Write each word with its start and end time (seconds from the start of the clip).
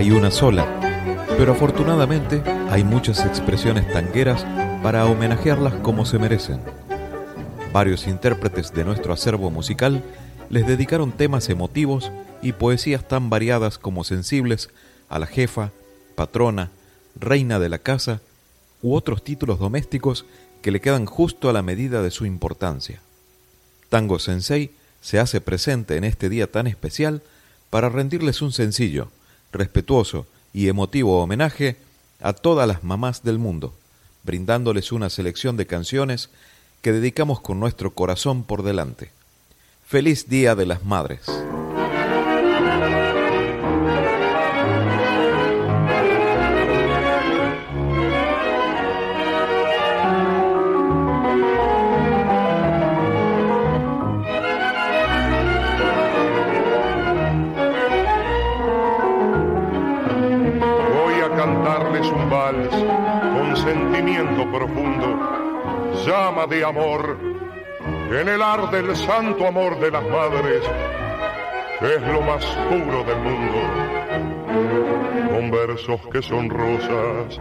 Hay 0.00 0.12
una 0.12 0.30
sola, 0.30 0.66
pero 1.36 1.52
afortunadamente 1.52 2.42
hay 2.70 2.84
muchas 2.84 3.22
expresiones 3.26 3.86
tangueras 3.92 4.46
para 4.82 5.04
homenajearlas 5.04 5.74
como 5.82 6.06
se 6.06 6.18
merecen. 6.18 6.58
Varios 7.70 8.06
intérpretes 8.06 8.72
de 8.72 8.86
nuestro 8.86 9.12
acervo 9.12 9.50
musical 9.50 10.02
les 10.48 10.66
dedicaron 10.66 11.12
temas 11.12 11.50
emotivos 11.50 12.10
y 12.40 12.52
poesías 12.52 13.06
tan 13.06 13.28
variadas 13.28 13.76
como 13.76 14.02
sensibles 14.02 14.70
a 15.10 15.18
la 15.18 15.26
jefa, 15.26 15.70
patrona, 16.14 16.70
reina 17.14 17.58
de 17.58 17.68
la 17.68 17.78
casa 17.78 18.22
u 18.80 18.94
otros 18.94 19.22
títulos 19.22 19.58
domésticos 19.58 20.24
que 20.62 20.70
le 20.70 20.80
quedan 20.80 21.04
justo 21.04 21.50
a 21.50 21.52
la 21.52 21.60
medida 21.60 22.00
de 22.00 22.10
su 22.10 22.24
importancia. 22.24 23.02
Tango 23.90 24.18
Sensei 24.18 24.70
se 25.02 25.18
hace 25.18 25.42
presente 25.42 25.98
en 25.98 26.04
este 26.04 26.30
día 26.30 26.50
tan 26.50 26.66
especial 26.66 27.20
para 27.68 27.90
rendirles 27.90 28.40
un 28.40 28.52
sencillo, 28.52 29.10
respetuoso 29.52 30.26
y 30.52 30.68
emotivo 30.68 31.22
homenaje 31.22 31.76
a 32.20 32.32
todas 32.32 32.66
las 32.66 32.84
mamás 32.84 33.22
del 33.22 33.38
mundo, 33.38 33.74
brindándoles 34.22 34.92
una 34.92 35.10
selección 35.10 35.56
de 35.56 35.66
canciones 35.66 36.30
que 36.82 36.92
dedicamos 36.92 37.40
con 37.40 37.60
nuestro 37.60 37.92
corazón 37.92 38.44
por 38.44 38.62
delante. 38.62 39.10
Feliz 39.86 40.28
Día 40.28 40.54
de 40.54 40.66
las 40.66 40.84
Madres. 40.84 41.22
De 66.46 66.64
amor, 66.64 67.18
en 68.10 68.28
el 68.28 68.42
ar 68.42 68.70
del 68.70 68.96
santo 68.96 69.46
amor 69.46 69.78
de 69.78 69.90
las 69.90 70.02
madres, 70.08 70.62
es 71.82 72.02
lo 72.12 72.22
más 72.22 72.44
puro 72.68 73.04
del 73.04 73.18
mundo. 73.18 73.58
Con 75.30 75.50
versos 75.50 76.00
que 76.12 76.22
son 76.22 76.48
rosas, 76.48 77.40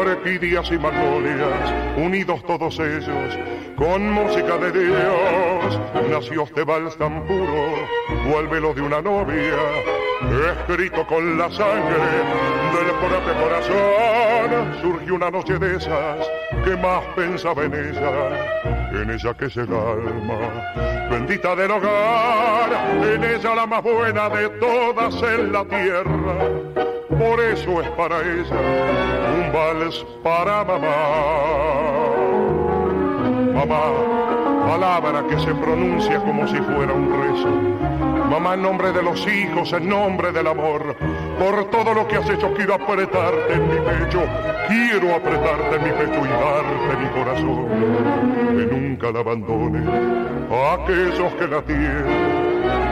orquídeas 0.00 0.70
y 0.70 0.78
magnolias, 0.78 1.74
unidos 1.96 2.42
todos 2.46 2.78
ellos, 2.78 3.38
con 3.76 4.10
música 4.12 4.56
de 4.58 4.72
Dios, 4.72 5.80
nació 6.08 6.44
este 6.44 6.62
vals 6.62 6.96
tan 6.96 7.26
puro, 7.26 7.88
vuélvelo 8.28 8.74
de 8.74 8.82
una 8.82 9.02
novia, 9.02 9.58
escrito 10.52 11.06
con 11.06 11.36
la 11.36 11.50
sangre 11.50 11.98
del 11.98 12.90
propio 13.00 13.34
corazón, 13.42 14.80
surgió 14.82 15.14
una 15.14 15.30
noche 15.30 15.58
de 15.58 15.76
esas 15.76 16.26
que 16.66 16.76
más 16.76 17.04
pensaba 17.14 17.62
en 17.62 17.74
ella, 17.74 18.10
en 18.90 19.08
ella 19.08 19.34
que 19.34 19.44
es 19.44 19.56
el 19.56 19.72
alma, 19.72 21.08
bendita 21.08 21.54
del 21.54 21.70
hogar, 21.70 22.70
en 23.04 23.22
ella 23.22 23.54
la 23.54 23.66
más 23.66 23.84
buena 23.84 24.28
de 24.28 24.48
todas 24.58 25.14
en 25.22 25.52
la 25.52 25.64
tierra. 25.64 26.34
Por 27.08 27.40
eso 27.40 27.80
es 27.80 27.88
para 27.90 28.18
ella 28.20 28.56
un 29.38 29.52
vals 29.52 30.04
para 30.24 30.64
mamá. 30.64 30.96
Mamá, 33.54 34.66
palabra 34.66 35.24
que 35.28 35.38
se 35.38 35.54
pronuncia 35.54 36.18
como 36.18 36.48
si 36.48 36.56
fuera 36.56 36.92
un 36.92 37.08
rezo 37.22 38.15
Mamá, 38.36 38.52
en 38.52 38.60
nombre 38.60 38.92
de 38.92 39.02
los 39.02 39.26
hijos, 39.26 39.72
en 39.72 39.88
nombre 39.88 40.30
del 40.30 40.46
amor, 40.46 40.94
por 41.38 41.70
todo 41.70 41.94
lo 41.94 42.06
que 42.06 42.16
has 42.16 42.28
hecho, 42.28 42.52
quiero 42.52 42.74
apretarte 42.74 43.54
en 43.54 43.66
mi 43.66 43.76
pecho, 43.76 44.22
quiero 44.68 45.14
apretarte 45.14 45.76
en 45.76 45.82
mi 45.82 45.90
pecho 45.90 46.20
y 46.22 46.28
darte 46.28 46.96
mi 47.00 47.08
corazón. 47.14 47.66
Que 48.58 48.76
nunca 48.76 49.10
la 49.10 49.20
abandone 49.20 49.82
a 50.50 50.74
aquellos 50.74 51.32
que 51.32 51.48
la 51.48 51.62
tienen, 51.62 52.04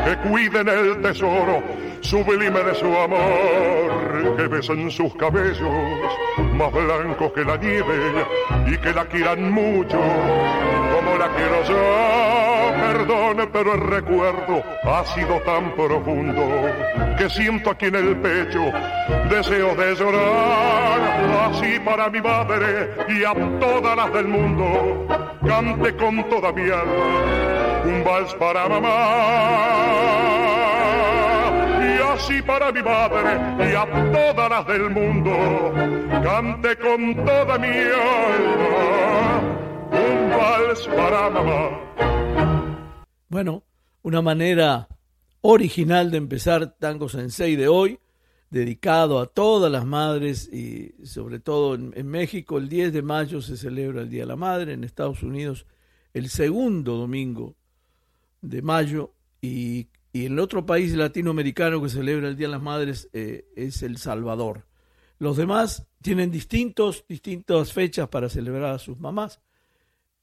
que 0.07 0.29
cuiden 0.31 0.67
el 0.67 1.03
tesoro 1.03 1.63
sublime 2.01 2.63
de 2.63 2.75
su 2.77 2.87
amor, 2.87 4.37
que 4.39 4.49
besen 4.49 4.91
sus 4.91 5.15
cabellos 5.15 5.61
más 6.55 6.73
blancos 6.73 7.33
que 7.33 7.45
la 7.45 7.59
nieve 7.59 8.25
y 8.67 8.79
que 8.79 8.95
la 8.95 9.05
quieran 9.05 9.53
mucho 9.53 9.99
como 9.99 11.19
la 11.19 11.29
quiero 11.37 11.65
yo 11.65 12.44
perdone, 12.75 13.47
pero 13.49 13.75
el 13.75 13.81
recuerdo 13.81 14.63
ha 14.85 15.05
sido 15.07 15.41
tan 15.41 15.71
profundo 15.73 16.43
que 17.19 17.29
siento 17.31 17.71
aquí 17.71 17.87
en 17.87 17.95
el 17.95 18.17
pecho 18.17 18.73
deseo 19.31 19.75
de 19.75 19.95
llorar. 19.95 21.51
Así 21.51 21.79
para 21.81 22.11
mi 22.11 22.21
madre 22.21 22.91
y 23.09 23.25
a 23.25 23.35
todas 23.59 23.97
las 23.97 24.13
del 24.13 24.29
mundo, 24.29 25.07
cante 25.47 25.95
con 25.97 26.29
toda 26.29 26.53
mi 26.53 26.71
alma 26.71 27.45
un 27.85 28.05
vals 28.05 28.35
para 28.35 28.69
mamá. 28.69 28.97
Y 31.81 32.15
así 32.15 32.43
para 32.43 32.73
mi 32.73 32.83
madre 32.83 33.71
y 33.71 33.75
a 33.75 33.87
todas 34.13 34.51
las 34.51 34.67
del 34.67 34.91
mundo, 34.91 35.73
cante 36.23 36.77
con 36.79 37.15
toda 37.25 37.59
mi 37.59 37.69
alma 37.69 39.41
un 39.93 40.31
vals 40.31 40.89
para 40.89 41.31
mamá. 41.31 42.14
Bueno, 43.35 43.65
una 44.03 44.23
manera 44.23 44.87
original 45.41 46.13
de 46.13 46.19
empezar 46.19 46.77
Tango 46.79 47.09
Sensei 47.09 47.57
de 47.57 47.67
hoy, 47.67 47.99
dedicado 48.49 49.19
a 49.19 49.27
todas 49.27 49.73
las 49.73 49.85
madres 49.85 50.49
y 50.53 51.05
sobre 51.05 51.41
todo 51.41 51.75
en, 51.75 52.07
México 52.07 52.59
el 52.59 52.69
10 52.69 52.93
de 52.93 53.03
mayo 53.03 53.43
se 53.43 53.57
celebra 53.57 54.03
el 54.03 54.09
Día 54.09 54.21
de 54.21 54.29
la 54.29 54.37
Madre, 54.37 54.75
en 54.75 54.85
Estados 54.85 55.25
Unidos 55.25 55.67
el 56.13 56.29
segundo 56.29 56.97
domingo 56.97 57.57
de 58.41 58.63
mayo 58.63 59.15
y, 59.43 59.89
y 60.13 60.27
el 60.27 60.39
otro 60.39 60.65
país 60.65 60.95
latinoamericano 60.95 61.83
que 61.83 61.89
celebra 61.89 62.29
el 62.29 62.37
Día 62.37 62.47
de 62.47 62.53
las 62.53 62.63
Madres 62.63 63.11
eh, 63.13 63.47
es 63.57 63.83
El 63.83 63.99
Salvador. 63.99 64.65
Los 65.19 65.37
demás 65.37 65.89
tienen 66.03 66.31
distintos, 66.31 67.05
distintas 67.09 67.73
fechas 67.73 68.07
para 68.07 68.29
celebrar 68.29 68.75
a 68.75 68.79
sus 68.79 68.97
mamás. 68.97 69.41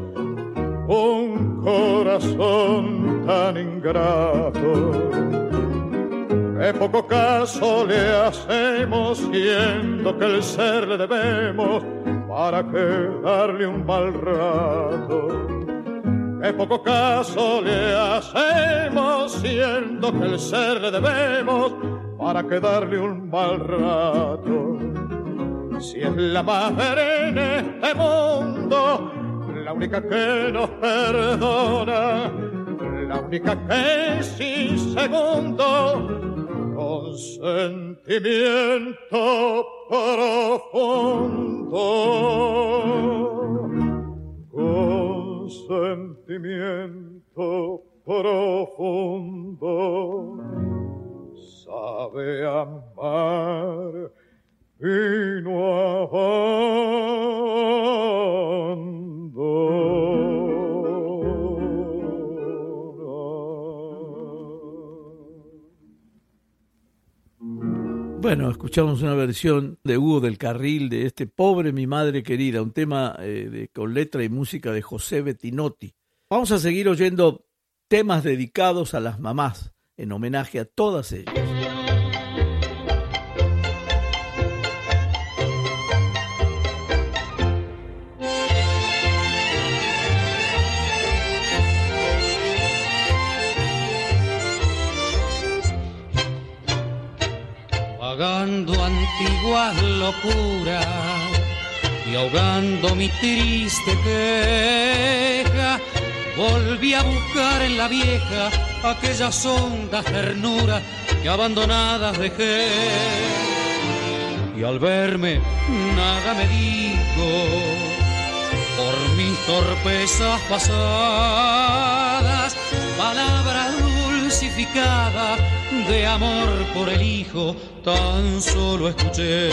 un 0.87 1.61
corazón 1.63 3.23
tan 3.25 3.57
ingrato. 3.57 4.93
Que 6.59 6.73
poco 6.73 7.07
caso 7.07 7.85
le 7.85 8.09
hacemos, 8.09 9.19
siendo 9.19 10.17
que 10.17 10.25
el 10.25 10.43
ser 10.43 10.87
le 10.87 10.97
debemos 10.97 11.83
para 12.27 12.63
que 12.63 13.09
darle 13.23 13.67
un 13.67 13.85
mal 13.85 14.13
rato 14.13 15.56
que 16.41 16.53
poco 16.53 16.81
caso 16.81 17.61
le 17.61 17.95
hacemos, 17.95 19.31
siendo 19.33 20.11
que 20.11 20.25
el 20.25 20.39
ser 20.39 20.81
le 20.81 20.91
debemos 20.91 21.73
para 22.17 22.47
quedarle 22.47 22.99
un 22.99 23.29
mal 23.29 23.59
rato. 23.59 24.77
Si 25.79 25.99
es 25.99 26.15
la 26.15 26.43
madre 26.43 27.29
en 27.29 27.37
este 27.37 27.93
mundo, 27.95 29.11
la 29.63 29.73
única 29.73 30.01
que 30.01 30.51
nos 30.51 30.69
perdona, 30.69 32.31
la 33.07 33.19
única 33.19 33.55
que 33.67 34.23
sin 34.23 34.77
segundo, 34.93 35.63
con 36.75 37.17
sentimiento 37.17 38.95
profundo 39.89 41.07
sentimiento 45.49 47.21
profundo. 48.05 49.57
Sabe 51.65 52.45
amar 52.45 54.11
y 54.79 55.41
no 55.41 56.07
Bueno, 68.27 68.51
escuchamos 68.51 69.01
una 69.03 69.13
versión 69.13 69.79
de 69.85 69.97
Hugo 69.97 70.19
del 70.19 70.37
Carril 70.37 70.89
de 70.89 71.05
este 71.05 71.27
Pobre 71.27 71.71
mi 71.71 71.87
madre 71.87 72.23
querida, 72.23 72.61
un 72.61 72.73
tema 72.73 73.15
eh, 73.19 73.47
de, 73.49 73.69
con 73.69 73.93
letra 73.93 74.21
y 74.21 74.27
música 74.27 74.73
de 74.73 74.81
José 74.81 75.21
Bettinotti. 75.21 75.95
Vamos 76.29 76.51
a 76.51 76.59
seguir 76.59 76.89
oyendo 76.89 77.45
temas 77.87 78.25
dedicados 78.25 78.95
a 78.95 78.99
las 78.99 79.21
mamás, 79.21 79.71
en 79.95 80.11
homenaje 80.11 80.59
a 80.59 80.65
todas 80.65 81.13
ellas. 81.13 81.56
Ahogando 98.19 98.73
antiguas 98.83 99.79
locuras 99.83 100.87
y 102.11 102.15
ahogando 102.15 102.95
mi 102.95 103.09
triste 103.09 103.95
queja, 104.03 105.79
volví 106.35 106.95
a 106.95 107.03
buscar 107.03 107.61
en 107.61 107.77
la 107.77 107.87
vieja 107.87 108.49
aquellas 108.83 109.45
hondas 109.45 110.03
ternuras 110.05 110.81
que 111.21 111.29
abandonadas 111.29 112.17
dejé. 112.17 112.69
Y 114.57 114.63
al 114.63 114.79
verme 114.79 115.39
nada 115.95 116.33
me 116.33 116.47
dijo 116.47 117.45
por 118.77 118.97
mis 119.15 119.37
torpezas 119.45 120.41
pasadas, 120.49 122.57
palabras 122.97 123.46
dulcificadas 124.39 125.39
de 125.87 126.05
amor 126.05 126.47
por 126.75 126.89
el 126.89 127.01
hijo 127.01 127.55
tan 127.83 128.39
solo 128.39 128.89
escuché. 128.89 129.49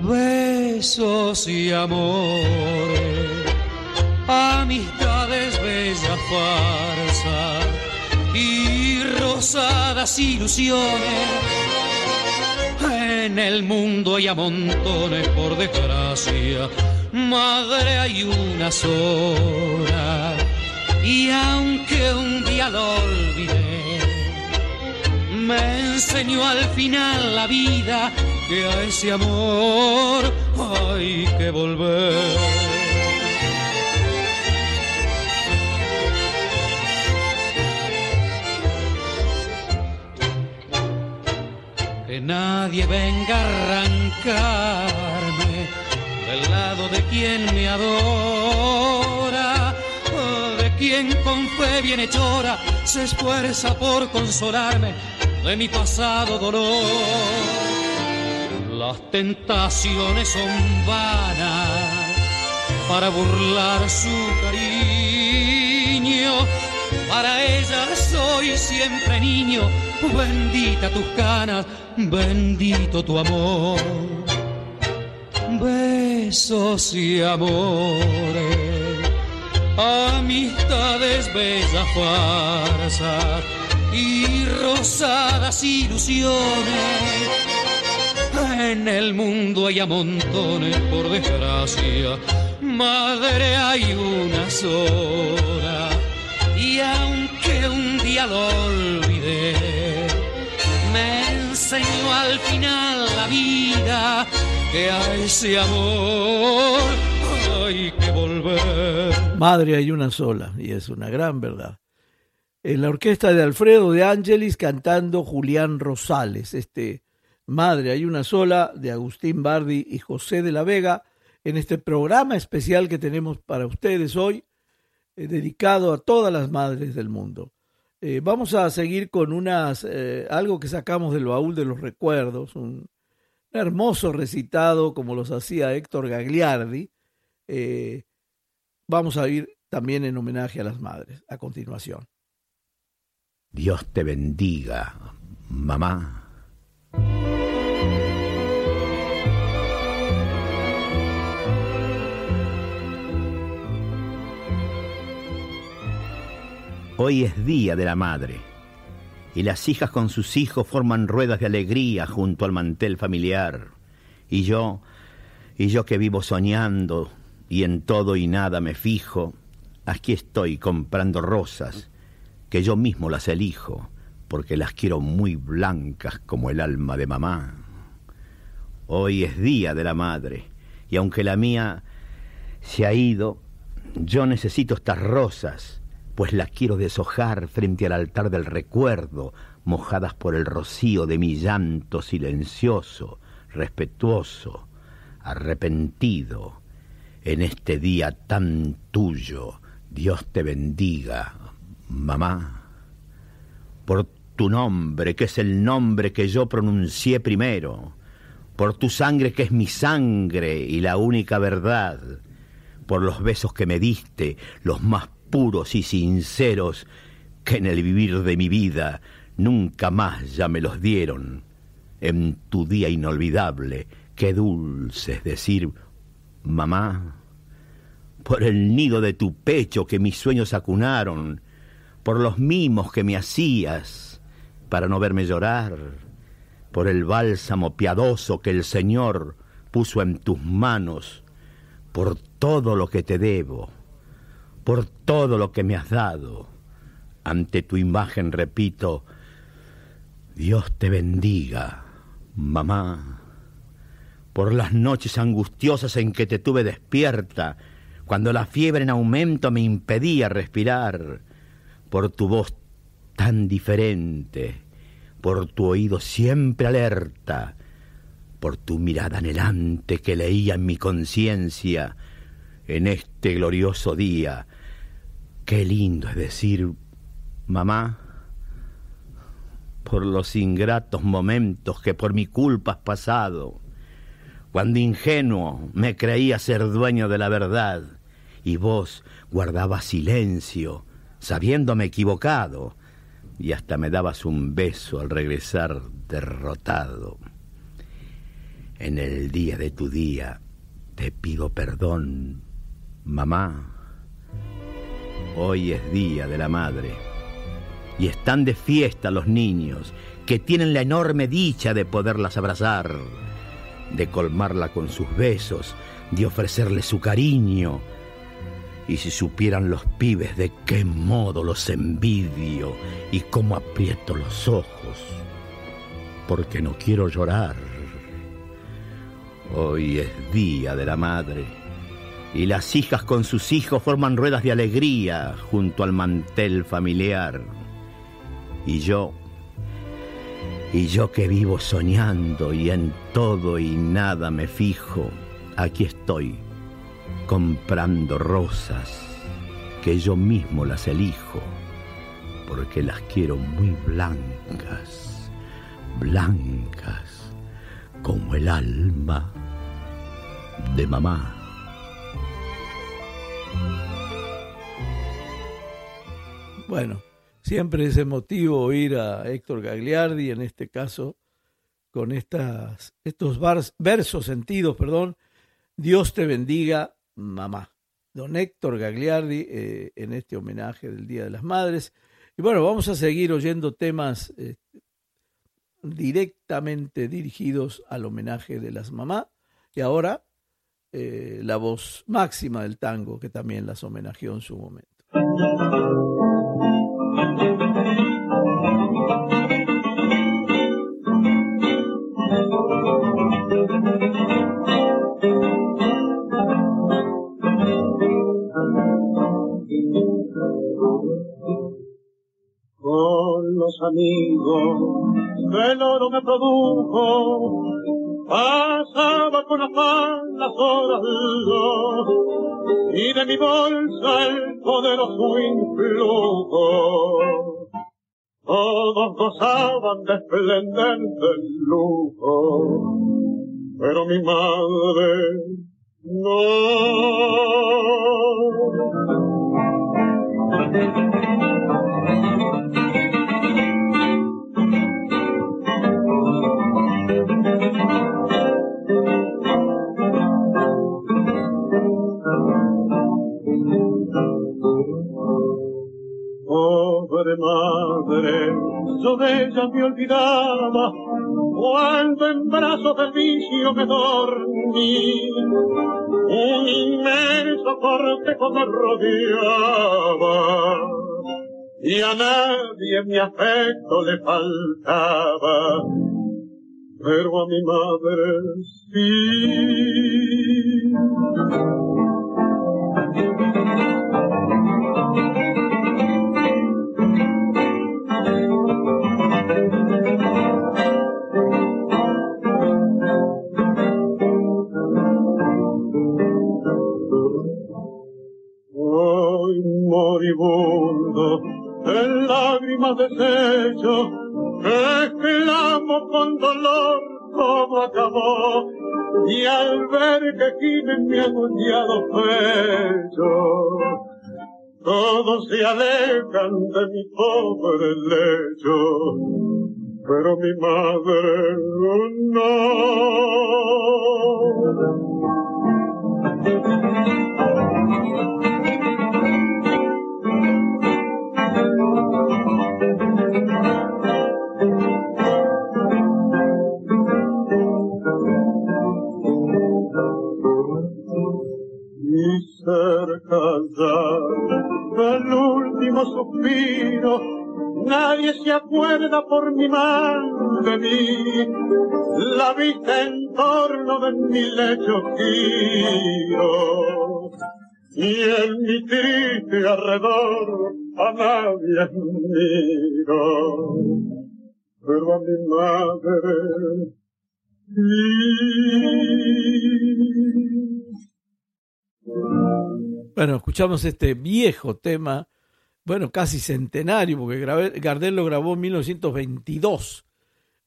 Besos 0.00 1.48
y 1.48 1.72
amores, 1.72 2.46
amistades, 4.28 5.60
bella 5.60 6.16
farsa 6.30 7.60
y 8.34 9.02
rosadas 9.20 10.18
ilusiones. 10.18 11.28
En 12.82 13.38
el 13.38 13.64
mundo 13.64 14.16
hay 14.16 14.28
a 14.28 14.34
montones, 14.34 15.26
por 15.28 15.56
desgracia, 15.56 16.68
madre 17.12 17.98
hay 17.98 18.22
una 18.22 18.70
sola. 18.70 20.36
Y 21.04 21.30
aunque 21.30 22.14
un 22.14 22.44
día 22.44 22.68
lo 22.70 22.94
olvidé. 22.96 23.62
Me 25.36 25.80
enseñó 25.80 26.46
al 26.46 26.64
final 26.70 27.34
la 27.34 27.46
vida 27.46 28.12
que 28.48 28.64
a 28.64 28.82
ese 28.82 29.12
amor 29.12 30.32
hay 30.58 31.26
que 31.38 31.50
volver. 31.50 32.38
Que 42.06 42.20
nadie 42.20 42.86
venga 42.86 43.36
a 43.36 43.46
arrancarme 43.86 45.66
del 46.26 46.50
lado 46.50 46.88
de 46.88 47.02
quien 47.10 47.54
me 47.54 47.68
adora, 47.68 49.21
quien 50.82 51.14
con 51.22 51.46
fe 51.50 51.80
bienhechora 51.80 52.58
se 52.82 53.04
esfuerza 53.04 53.78
por 53.78 54.10
consolarme 54.10 54.92
de 55.44 55.56
mi 55.56 55.68
pasado 55.68 56.40
dolor. 56.40 56.84
Las 58.68 58.98
tentaciones 59.12 60.28
son 60.28 60.50
vanas 60.84 61.70
para 62.88 63.10
burlar 63.10 63.88
su 63.88 64.08
cariño. 64.42 66.32
Para 67.08 67.44
ella 67.44 67.86
soy 67.94 68.58
siempre 68.58 69.20
niño, 69.20 69.62
bendita 70.12 70.90
tus 70.90 71.06
canas, 71.16 71.64
bendito 71.96 73.04
tu 73.04 73.18
amor. 73.20 73.78
Besos 75.60 76.92
y 76.92 77.22
amores, 77.22 78.81
amistades, 79.76 81.32
bellas 81.32 81.86
farsas 81.94 83.42
y 83.92 84.44
rosadas 84.46 85.62
ilusiones. 85.62 86.42
En 88.58 88.88
el 88.88 89.14
mundo 89.14 89.66
hay 89.66 89.80
a 89.80 89.86
montones, 89.86 90.76
por 90.90 91.08
desgracia, 91.10 92.18
madre 92.60 93.56
hay 93.56 93.94
una 93.94 94.50
sola. 94.50 95.90
Y 96.56 96.80
aunque 96.80 97.68
un 97.68 97.98
día 97.98 98.26
lo 98.26 98.48
olvidé, 98.48 99.54
me 100.92 101.28
enseñó 101.32 102.12
al 102.12 102.38
final 102.38 103.06
la 103.16 103.26
vida 103.26 104.26
que 104.70 104.90
a 104.90 105.14
ese 105.14 105.58
amor 105.58 107.11
Madre 109.38 109.76
hay 109.76 109.90
una 109.90 110.10
sola, 110.10 110.54
y 110.58 110.72
es 110.72 110.88
una 110.88 111.10
gran 111.10 111.40
verdad 111.40 111.78
en 112.62 112.80
la 112.80 112.88
orquesta 112.90 113.32
de 113.32 113.42
Alfredo 113.42 113.90
de 113.90 114.04
Ángelis 114.04 114.56
cantando 114.56 115.24
Julián 115.24 115.80
Rosales, 115.80 116.54
este 116.54 117.02
Madre 117.44 117.90
hay 117.90 118.04
una 118.04 118.22
sola 118.22 118.72
de 118.74 118.92
Agustín 118.92 119.42
Bardi 119.42 119.84
y 119.88 119.98
José 119.98 120.42
de 120.42 120.52
la 120.52 120.62
Vega, 120.62 121.02
en 121.42 121.56
este 121.56 121.76
programa 121.76 122.36
especial 122.36 122.88
que 122.88 122.98
tenemos 122.98 123.38
para 123.38 123.66
ustedes 123.66 124.14
hoy, 124.14 124.44
eh, 125.16 125.26
dedicado 125.26 125.92
a 125.92 125.98
todas 125.98 126.32
las 126.32 126.52
madres 126.52 126.94
del 126.94 127.08
mundo. 127.08 127.50
Eh, 128.00 128.20
vamos 128.22 128.54
a 128.54 128.70
seguir 128.70 129.10
con 129.10 129.32
unas 129.32 129.84
eh, 129.88 130.28
algo 130.30 130.60
que 130.60 130.68
sacamos 130.68 131.12
del 131.12 131.24
baúl 131.24 131.56
de 131.56 131.64
los 131.64 131.80
recuerdos, 131.80 132.54
un, 132.54 132.86
hermoso 133.50 134.12
recitado 134.12 134.94
como 134.94 135.14
los 135.14 135.30
hacía 135.30 135.74
Héctor 135.74 136.08
Gagliardi. 136.08 136.90
Vamos 138.88 139.16
a 139.16 139.28
ir 139.28 139.48
también 139.68 140.04
en 140.04 140.16
homenaje 140.16 140.60
a 140.60 140.64
las 140.64 140.80
madres 140.80 141.24
a 141.28 141.38
continuación. 141.38 142.04
Dios 143.50 143.86
te 143.92 144.02
bendiga, 144.02 145.16
mamá. 145.48 146.18
Hoy 156.98 157.24
es 157.24 157.44
día 157.44 157.74
de 157.74 157.84
la 157.84 157.96
madre 157.96 158.40
y 159.34 159.42
las 159.42 159.68
hijas 159.68 159.90
con 159.90 160.08
sus 160.08 160.36
hijos 160.36 160.66
forman 160.66 161.08
ruedas 161.08 161.40
de 161.40 161.46
alegría 161.46 162.06
junto 162.06 162.44
al 162.44 162.52
mantel 162.52 162.96
familiar. 162.96 163.68
Y 164.28 164.44
yo, 164.44 164.82
y 165.56 165.68
yo 165.68 165.84
que 165.84 165.98
vivo 165.98 166.22
soñando 166.22 167.10
y 167.52 167.64
en 167.64 167.82
todo 167.82 168.16
y 168.16 168.28
nada 168.28 168.62
me 168.62 168.72
fijo, 168.72 169.34
aquí 169.84 170.14
estoy 170.14 170.56
comprando 170.56 171.20
rosas 171.20 171.90
que 172.48 172.62
yo 172.62 172.76
mismo 172.76 173.10
las 173.10 173.28
elijo, 173.28 173.90
porque 174.26 174.56
las 174.56 174.72
quiero 174.72 175.00
muy 175.00 175.36
blancas 175.36 176.18
como 176.24 176.48
el 176.48 176.60
alma 176.62 176.96
de 176.96 177.06
mamá. 177.06 177.56
Hoy 178.86 179.24
es 179.24 179.38
día 179.38 179.74
de 179.74 179.84
la 179.84 179.92
madre, 179.92 180.46
y 180.88 180.96
aunque 180.96 181.24
la 181.24 181.36
mía 181.36 181.82
se 182.62 182.86
ha 182.86 182.94
ido, 182.94 183.36
yo 183.96 184.24
necesito 184.24 184.72
estas 184.72 185.02
rosas, 185.02 185.82
pues 186.14 186.32
las 186.32 186.48
quiero 186.48 186.78
deshojar 186.78 187.48
frente 187.48 187.84
al 187.84 187.92
altar 187.92 188.30
del 188.30 188.46
recuerdo, 188.46 189.34
mojadas 189.64 190.14
por 190.14 190.34
el 190.34 190.46
rocío 190.46 191.04
de 191.04 191.18
mi 191.18 191.36
llanto 191.36 192.00
silencioso, 192.00 193.18
respetuoso, 193.50 194.68
arrepentido. 195.20 196.61
En 197.24 197.40
este 197.40 197.78
día 197.78 198.10
tan 198.10 198.76
tuyo, 198.90 199.60
Dios 199.90 200.26
te 200.32 200.42
bendiga, 200.42 201.34
mamá, 201.88 202.64
por 203.84 204.08
tu 204.34 204.50
nombre, 204.50 205.14
que 205.14 205.24
es 205.24 205.38
el 205.38 205.62
nombre 205.62 206.12
que 206.12 206.26
yo 206.26 206.48
pronuncié 206.48 207.20
primero, 207.20 207.94
por 208.56 208.74
tu 208.74 208.90
sangre 208.90 209.32
que 209.32 209.44
es 209.44 209.52
mi 209.52 209.68
sangre 209.68 210.58
y 210.58 210.80
la 210.80 210.96
única 210.96 211.38
verdad, 211.38 212.00
por 212.86 213.02
los 213.02 213.22
besos 213.22 213.52
que 213.52 213.66
me 213.66 213.78
diste, 213.78 214.36
los 214.64 214.82
más 214.82 215.08
puros 215.30 215.76
y 215.76 215.84
sinceros, 215.84 216.88
que 217.44 217.58
en 217.58 217.66
el 217.66 217.84
vivir 217.84 218.22
de 218.24 218.36
mi 218.36 218.48
vida 218.48 219.00
nunca 219.36 219.92
más 219.92 220.34
ya 220.34 220.48
me 220.48 220.60
los 220.60 220.80
dieron. 220.80 221.44
En 222.00 222.36
tu 222.48 222.66
día 222.66 222.88
inolvidable, 222.88 223.86
qué 224.16 224.34
dulce 224.34 225.12
es 225.14 225.24
decir, 225.24 225.70
mamá, 226.42 227.16
por 228.22 228.42
el 228.42 228.74
nido 228.74 229.00
de 229.00 229.12
tu 229.12 229.34
pecho 229.34 229.86
que 229.86 229.98
mis 229.98 230.16
sueños 230.18 230.54
acunaron, 230.54 231.40
por 232.02 232.18
los 232.20 232.38
mimos 232.38 232.92
que 232.92 233.04
me 233.04 233.16
hacías 233.16 234.20
para 234.68 234.88
no 234.88 234.98
verme 234.98 235.26
llorar, 235.26 235.76
por 236.72 236.88
el 236.88 237.04
bálsamo 237.04 237.76
piadoso 237.76 238.40
que 238.40 238.50
el 238.50 238.64
Señor 238.64 239.36
puso 239.70 240.02
en 240.02 240.18
tus 240.18 240.42
manos, 240.42 241.22
por 241.92 242.16
todo 242.16 242.76
lo 242.76 242.88
que 242.88 243.02
te 243.02 243.18
debo, 243.18 243.70
por 244.64 244.86
todo 244.86 245.38
lo 245.38 245.52
que 245.52 245.62
me 245.62 245.76
has 245.76 245.90
dado. 245.90 246.48
Ante 247.24 247.62
tu 247.62 247.76
imagen 247.76 248.32
repito, 248.32 249.04
Dios 250.34 250.72
te 250.78 250.88
bendiga, 250.90 251.84
mamá, 252.34 253.21
por 254.32 254.54
las 254.54 254.72
noches 254.72 255.18
angustiosas 255.18 255.96
en 255.96 256.12
que 256.12 256.26
te 256.26 256.38
tuve 256.38 256.64
despierta, 256.64 257.56
cuando 258.04 258.32
la 258.32 258.46
fiebre 258.46 258.82
en 258.82 258.90
aumento 258.90 259.50
me 259.50 259.60
impedía 259.60 260.28
respirar, 260.28 261.20
por 261.88 262.10
tu 262.10 262.28
voz 262.28 262.54
tan 263.16 263.48
diferente, 263.48 264.62
por 265.20 265.46
tu 265.46 265.66
oído 265.66 266.00
siempre 266.00 266.66
alerta, 266.66 267.56
por 268.40 268.56
tu 268.56 268.78
mirada 268.78 269.18
anhelante 269.18 269.98
que 269.98 270.16
leía 270.16 270.54
en 270.54 270.66
mi 270.66 270.76
conciencia 270.76 271.96
en 272.66 272.86
este 272.86 273.34
glorioso 273.34 273.94
día. 273.94 274.46
Qué 275.44 275.64
lindo 275.64 276.08
es 276.08 276.16
decir, 276.16 276.72
mamá, 277.46 277.98
por 279.84 280.04
los 280.04 280.34
ingratos 280.36 281.02
momentos 281.02 281.80
que 281.82 281.94
por 281.94 282.14
mi 282.14 282.26
culpa 282.26 282.72
has 282.72 282.78
pasado, 282.78 283.61
cuando 284.52 284.78
ingenuo 284.78 285.70
me 285.72 285.96
creía 285.96 286.38
ser 286.38 286.62
dueño 286.70 287.08
de 287.08 287.18
la 287.18 287.28
verdad 287.28 287.82
y 288.44 288.56
vos 288.56 289.02
guardabas 289.30 289.84
silencio 289.84 290.84
sabiéndome 291.22 291.84
equivocado, 291.84 292.74
y 293.38 293.52
hasta 293.52 293.78
me 293.78 293.90
dabas 293.90 294.24
un 294.24 294.56
beso 294.56 295.00
al 295.00 295.08
regresar 295.08 295.80
derrotado. 296.08 297.18
En 298.80 298.98
el 298.98 299.30
día 299.30 299.56
de 299.56 299.70
tu 299.70 299.88
día 299.88 300.40
te 300.96 301.12
pido 301.12 301.50
perdón, 301.50 302.42
mamá. 303.04 303.68
Hoy 305.36 305.72
es 305.72 305.92
día 305.92 306.26
de 306.26 306.38
la 306.38 306.48
madre 306.48 306.90
y 308.00 308.08
están 308.08 308.44
de 308.44 308.56
fiesta 308.56 309.12
los 309.12 309.28
niños 309.28 309.94
que 310.26 310.40
tienen 310.40 310.74
la 310.74 310.80
enorme 310.80 311.28
dicha 311.28 311.72
de 311.72 311.84
poderlas 311.84 312.36
abrazar, 312.36 312.96
de 313.94 314.08
colmarla 314.08 314.68
con 314.68 314.88
sus 314.88 315.06
besos, 315.16 315.74
de 316.10 316.26
ofrecerle 316.26 316.82
su 316.82 317.00
cariño 317.00 317.80
Y 318.88 318.96
si 318.96 319.10
supieran 319.10 319.70
los 319.70 319.84
pibes 319.98 320.36
de 320.36 320.52
qué 320.66 320.84
modo 320.84 321.44
los 321.44 321.70
envidio 321.70 322.74
y 323.10 323.20
cómo 323.20 323.56
aprieto 323.56 324.14
los 324.14 324.48
ojos, 324.48 324.98
porque 326.26 326.60
no 326.60 326.76
quiero 326.76 327.08
llorar. 327.08 327.56
Hoy 329.54 329.98
es 329.98 330.32
día 330.32 330.74
de 330.74 330.86
la 330.86 330.96
madre 330.96 331.44
y 332.34 332.46
las 332.46 332.74
hijas 332.74 333.04
con 333.04 333.24
sus 333.24 333.52
hijos 333.52 333.82
forman 333.82 334.16
ruedas 334.16 334.42
de 334.42 334.52
alegría 334.52 335.36
junto 335.50 335.84
al 335.84 335.92
mantel 335.92 336.64
familiar. 336.64 337.42
Y 338.66 338.80
yo, 338.80 339.12
y 340.72 340.86
yo 340.86 341.12
que 341.12 341.28
vivo 341.28 341.58
soñando 341.58 342.52
y 342.54 342.70
en 342.70 342.94
todo 343.12 343.58
y 343.58 343.76
nada 343.76 344.30
me 344.30 344.46
fijo, 344.46 345.10
aquí 345.56 345.84
estoy 345.84 346.38
comprando 347.26 348.18
rosas 348.18 349.06
que 349.82 349.98
yo 349.98 350.16
mismo 350.16 350.64
las 350.64 350.88
elijo, 350.88 351.42
porque 352.48 352.82
las 352.82 353.00
quiero 353.12 353.36
muy 353.36 353.76
blancas, 353.86 355.30
blancas 356.00 357.30
como 358.02 358.34
el 358.34 358.48
alma 358.48 359.30
de 360.74 360.86
mamá. 360.86 361.36
Bueno, 366.66 367.02
siempre 367.42 367.84
es 367.86 367.96
emotivo 367.96 368.60
oír 368.60 368.96
a 368.96 369.30
Héctor 369.30 369.62
Gagliardi, 369.62 370.30
en 370.30 370.42
este 370.42 370.68
caso, 370.68 371.16
con 371.90 372.12
estas, 372.12 372.94
estos 373.04 373.38
versos 373.78 374.24
sentidos, 374.24 374.76
perdón, 374.76 375.16
Dios 375.76 376.14
te 376.14 376.26
bendiga, 376.26 376.94
mamá. 377.14 377.70
Don 378.14 378.36
Héctor 378.36 378.78
Gagliardi, 378.78 379.46
eh, 379.48 379.92
en 379.96 380.12
este 380.12 380.36
homenaje 380.36 380.90
del 380.90 381.06
Día 381.06 381.24
de 381.24 381.30
las 381.30 381.42
Madres. 381.42 381.92
Y 382.36 382.42
bueno, 382.42 382.64
vamos 382.64 382.88
a 382.88 382.94
seguir 382.94 383.32
oyendo 383.32 383.72
temas 383.72 384.32
eh, 384.36 384.56
directamente 385.82 387.08
dirigidos 387.08 387.82
al 387.88 388.04
homenaje 388.04 388.60
de 388.60 388.70
las 388.70 388.92
mamás. 388.92 389.26
Y 389.74 389.80
ahora, 389.80 390.24
eh, 390.92 391.40
la 391.42 391.56
voz 391.56 392.04
máxima 392.06 392.62
del 392.62 392.78
tango, 392.78 393.18
que 393.18 393.30
también 393.30 393.66
las 393.66 393.82
homenajeó 393.82 394.34
en 394.34 394.40
su 394.42 394.58
momento. 394.58 396.01
El 413.94 415.82
oro 415.82 416.10
me 416.10 416.20
produjo, 416.22 417.62
pasaba 418.28 419.44
con 419.46 419.62
afán 419.62 420.20
las 420.36 420.52
horas 420.58 421.00
y 422.94 423.12
de 423.12 423.26
mi 423.26 423.36
bolsa 423.36 424.28
el 424.28 424.60
poderoso 424.62 425.38
influjo 425.38 427.32
todos 428.44 429.16
gozaban 429.16 430.02
de 430.04 430.14
esplendente 430.14 431.26
lujo, 431.66 432.98
pero 433.78 434.04
mi 434.04 434.22
madre 434.22 435.08
no. 436.02 436.42
Ella 459.40 459.68
me 459.72 459.82
olvidaba, 459.84 460.92
cuando 461.54 462.30
en 462.30 462.48
brazos 462.48 462.96
del 462.96 463.12
vicio 463.12 463.74
me 463.74 463.86
dormí. 463.86 465.30
Un 466.28 466.68
inmenso 466.68 467.78
cortejo 467.80 468.50
me 468.50 468.64
rodeaba, 468.64 470.36
y 471.82 472.00
a 472.00 472.14
nadie 472.14 473.04
mi 473.06 473.18
afecto 473.18 474.02
le 474.06 474.18
faltaba, 474.18 475.82
pero 477.02 477.40
a 477.40 477.46
mi 477.48 477.62
madre 477.62 478.40
sí. 478.92 479.62
Deshecho, 502.94 504.10
exclamo 504.64 506.08
con 506.08 506.38
dolor 506.38 507.00
cómo 507.32 507.82
acabó, 507.82 508.66
y 509.26 509.44
al 509.44 509.86
ver 509.88 510.22
que 510.36 510.52
gimen 510.60 511.06
mi 511.06 511.18
anunciado 511.18 512.02
pecho, 512.12 513.30
todos 514.82 515.48
se 515.48 515.64
alejan 515.64 516.68
de 516.68 516.86
mi 516.92 517.04
pobre 517.16 517.94
lecho, 518.10 518.76
pero 520.06 520.36
mi 520.36 520.54
madre 520.60 521.56
no. 522.32 523.22
Cerca 542.64 543.40
del 544.96 545.32
último 545.32 546.04
suspiro, 546.04 547.20
nadie 547.86 548.34
se 548.34 548.52
acuerda 548.52 549.24
por 549.26 549.54
mi 549.54 549.68
mal 549.68 550.20
de 550.64 550.78
mí, 550.78 551.46
la 552.36 552.52
vista 552.54 553.02
en 553.02 553.32
torno 553.34 553.98
de 554.00 554.12
mi 554.12 554.42
lecho 554.42 555.02
giro, 555.16 557.30
y 557.94 558.22
en 558.22 558.62
mi 558.62 558.86
triste 558.86 559.68
alrededor 559.68 560.72
a 560.96 561.12
nadie 561.12 561.90
miro, 562.28 563.74
pero 564.86 565.14
a 565.14 565.18
mi 565.18 565.36
madre 565.48 566.22
bueno, 572.04 573.36
escuchamos 573.36 573.84
este 573.84 574.14
viejo 574.14 574.76
tema, 574.76 575.28
bueno, 575.84 576.10
casi 576.10 576.38
centenario, 576.38 577.18
porque 577.18 577.80
Gardel 577.80 578.16
lo 578.16 578.24
grabó 578.24 578.54
en 578.54 578.60
1922, 578.60 580.04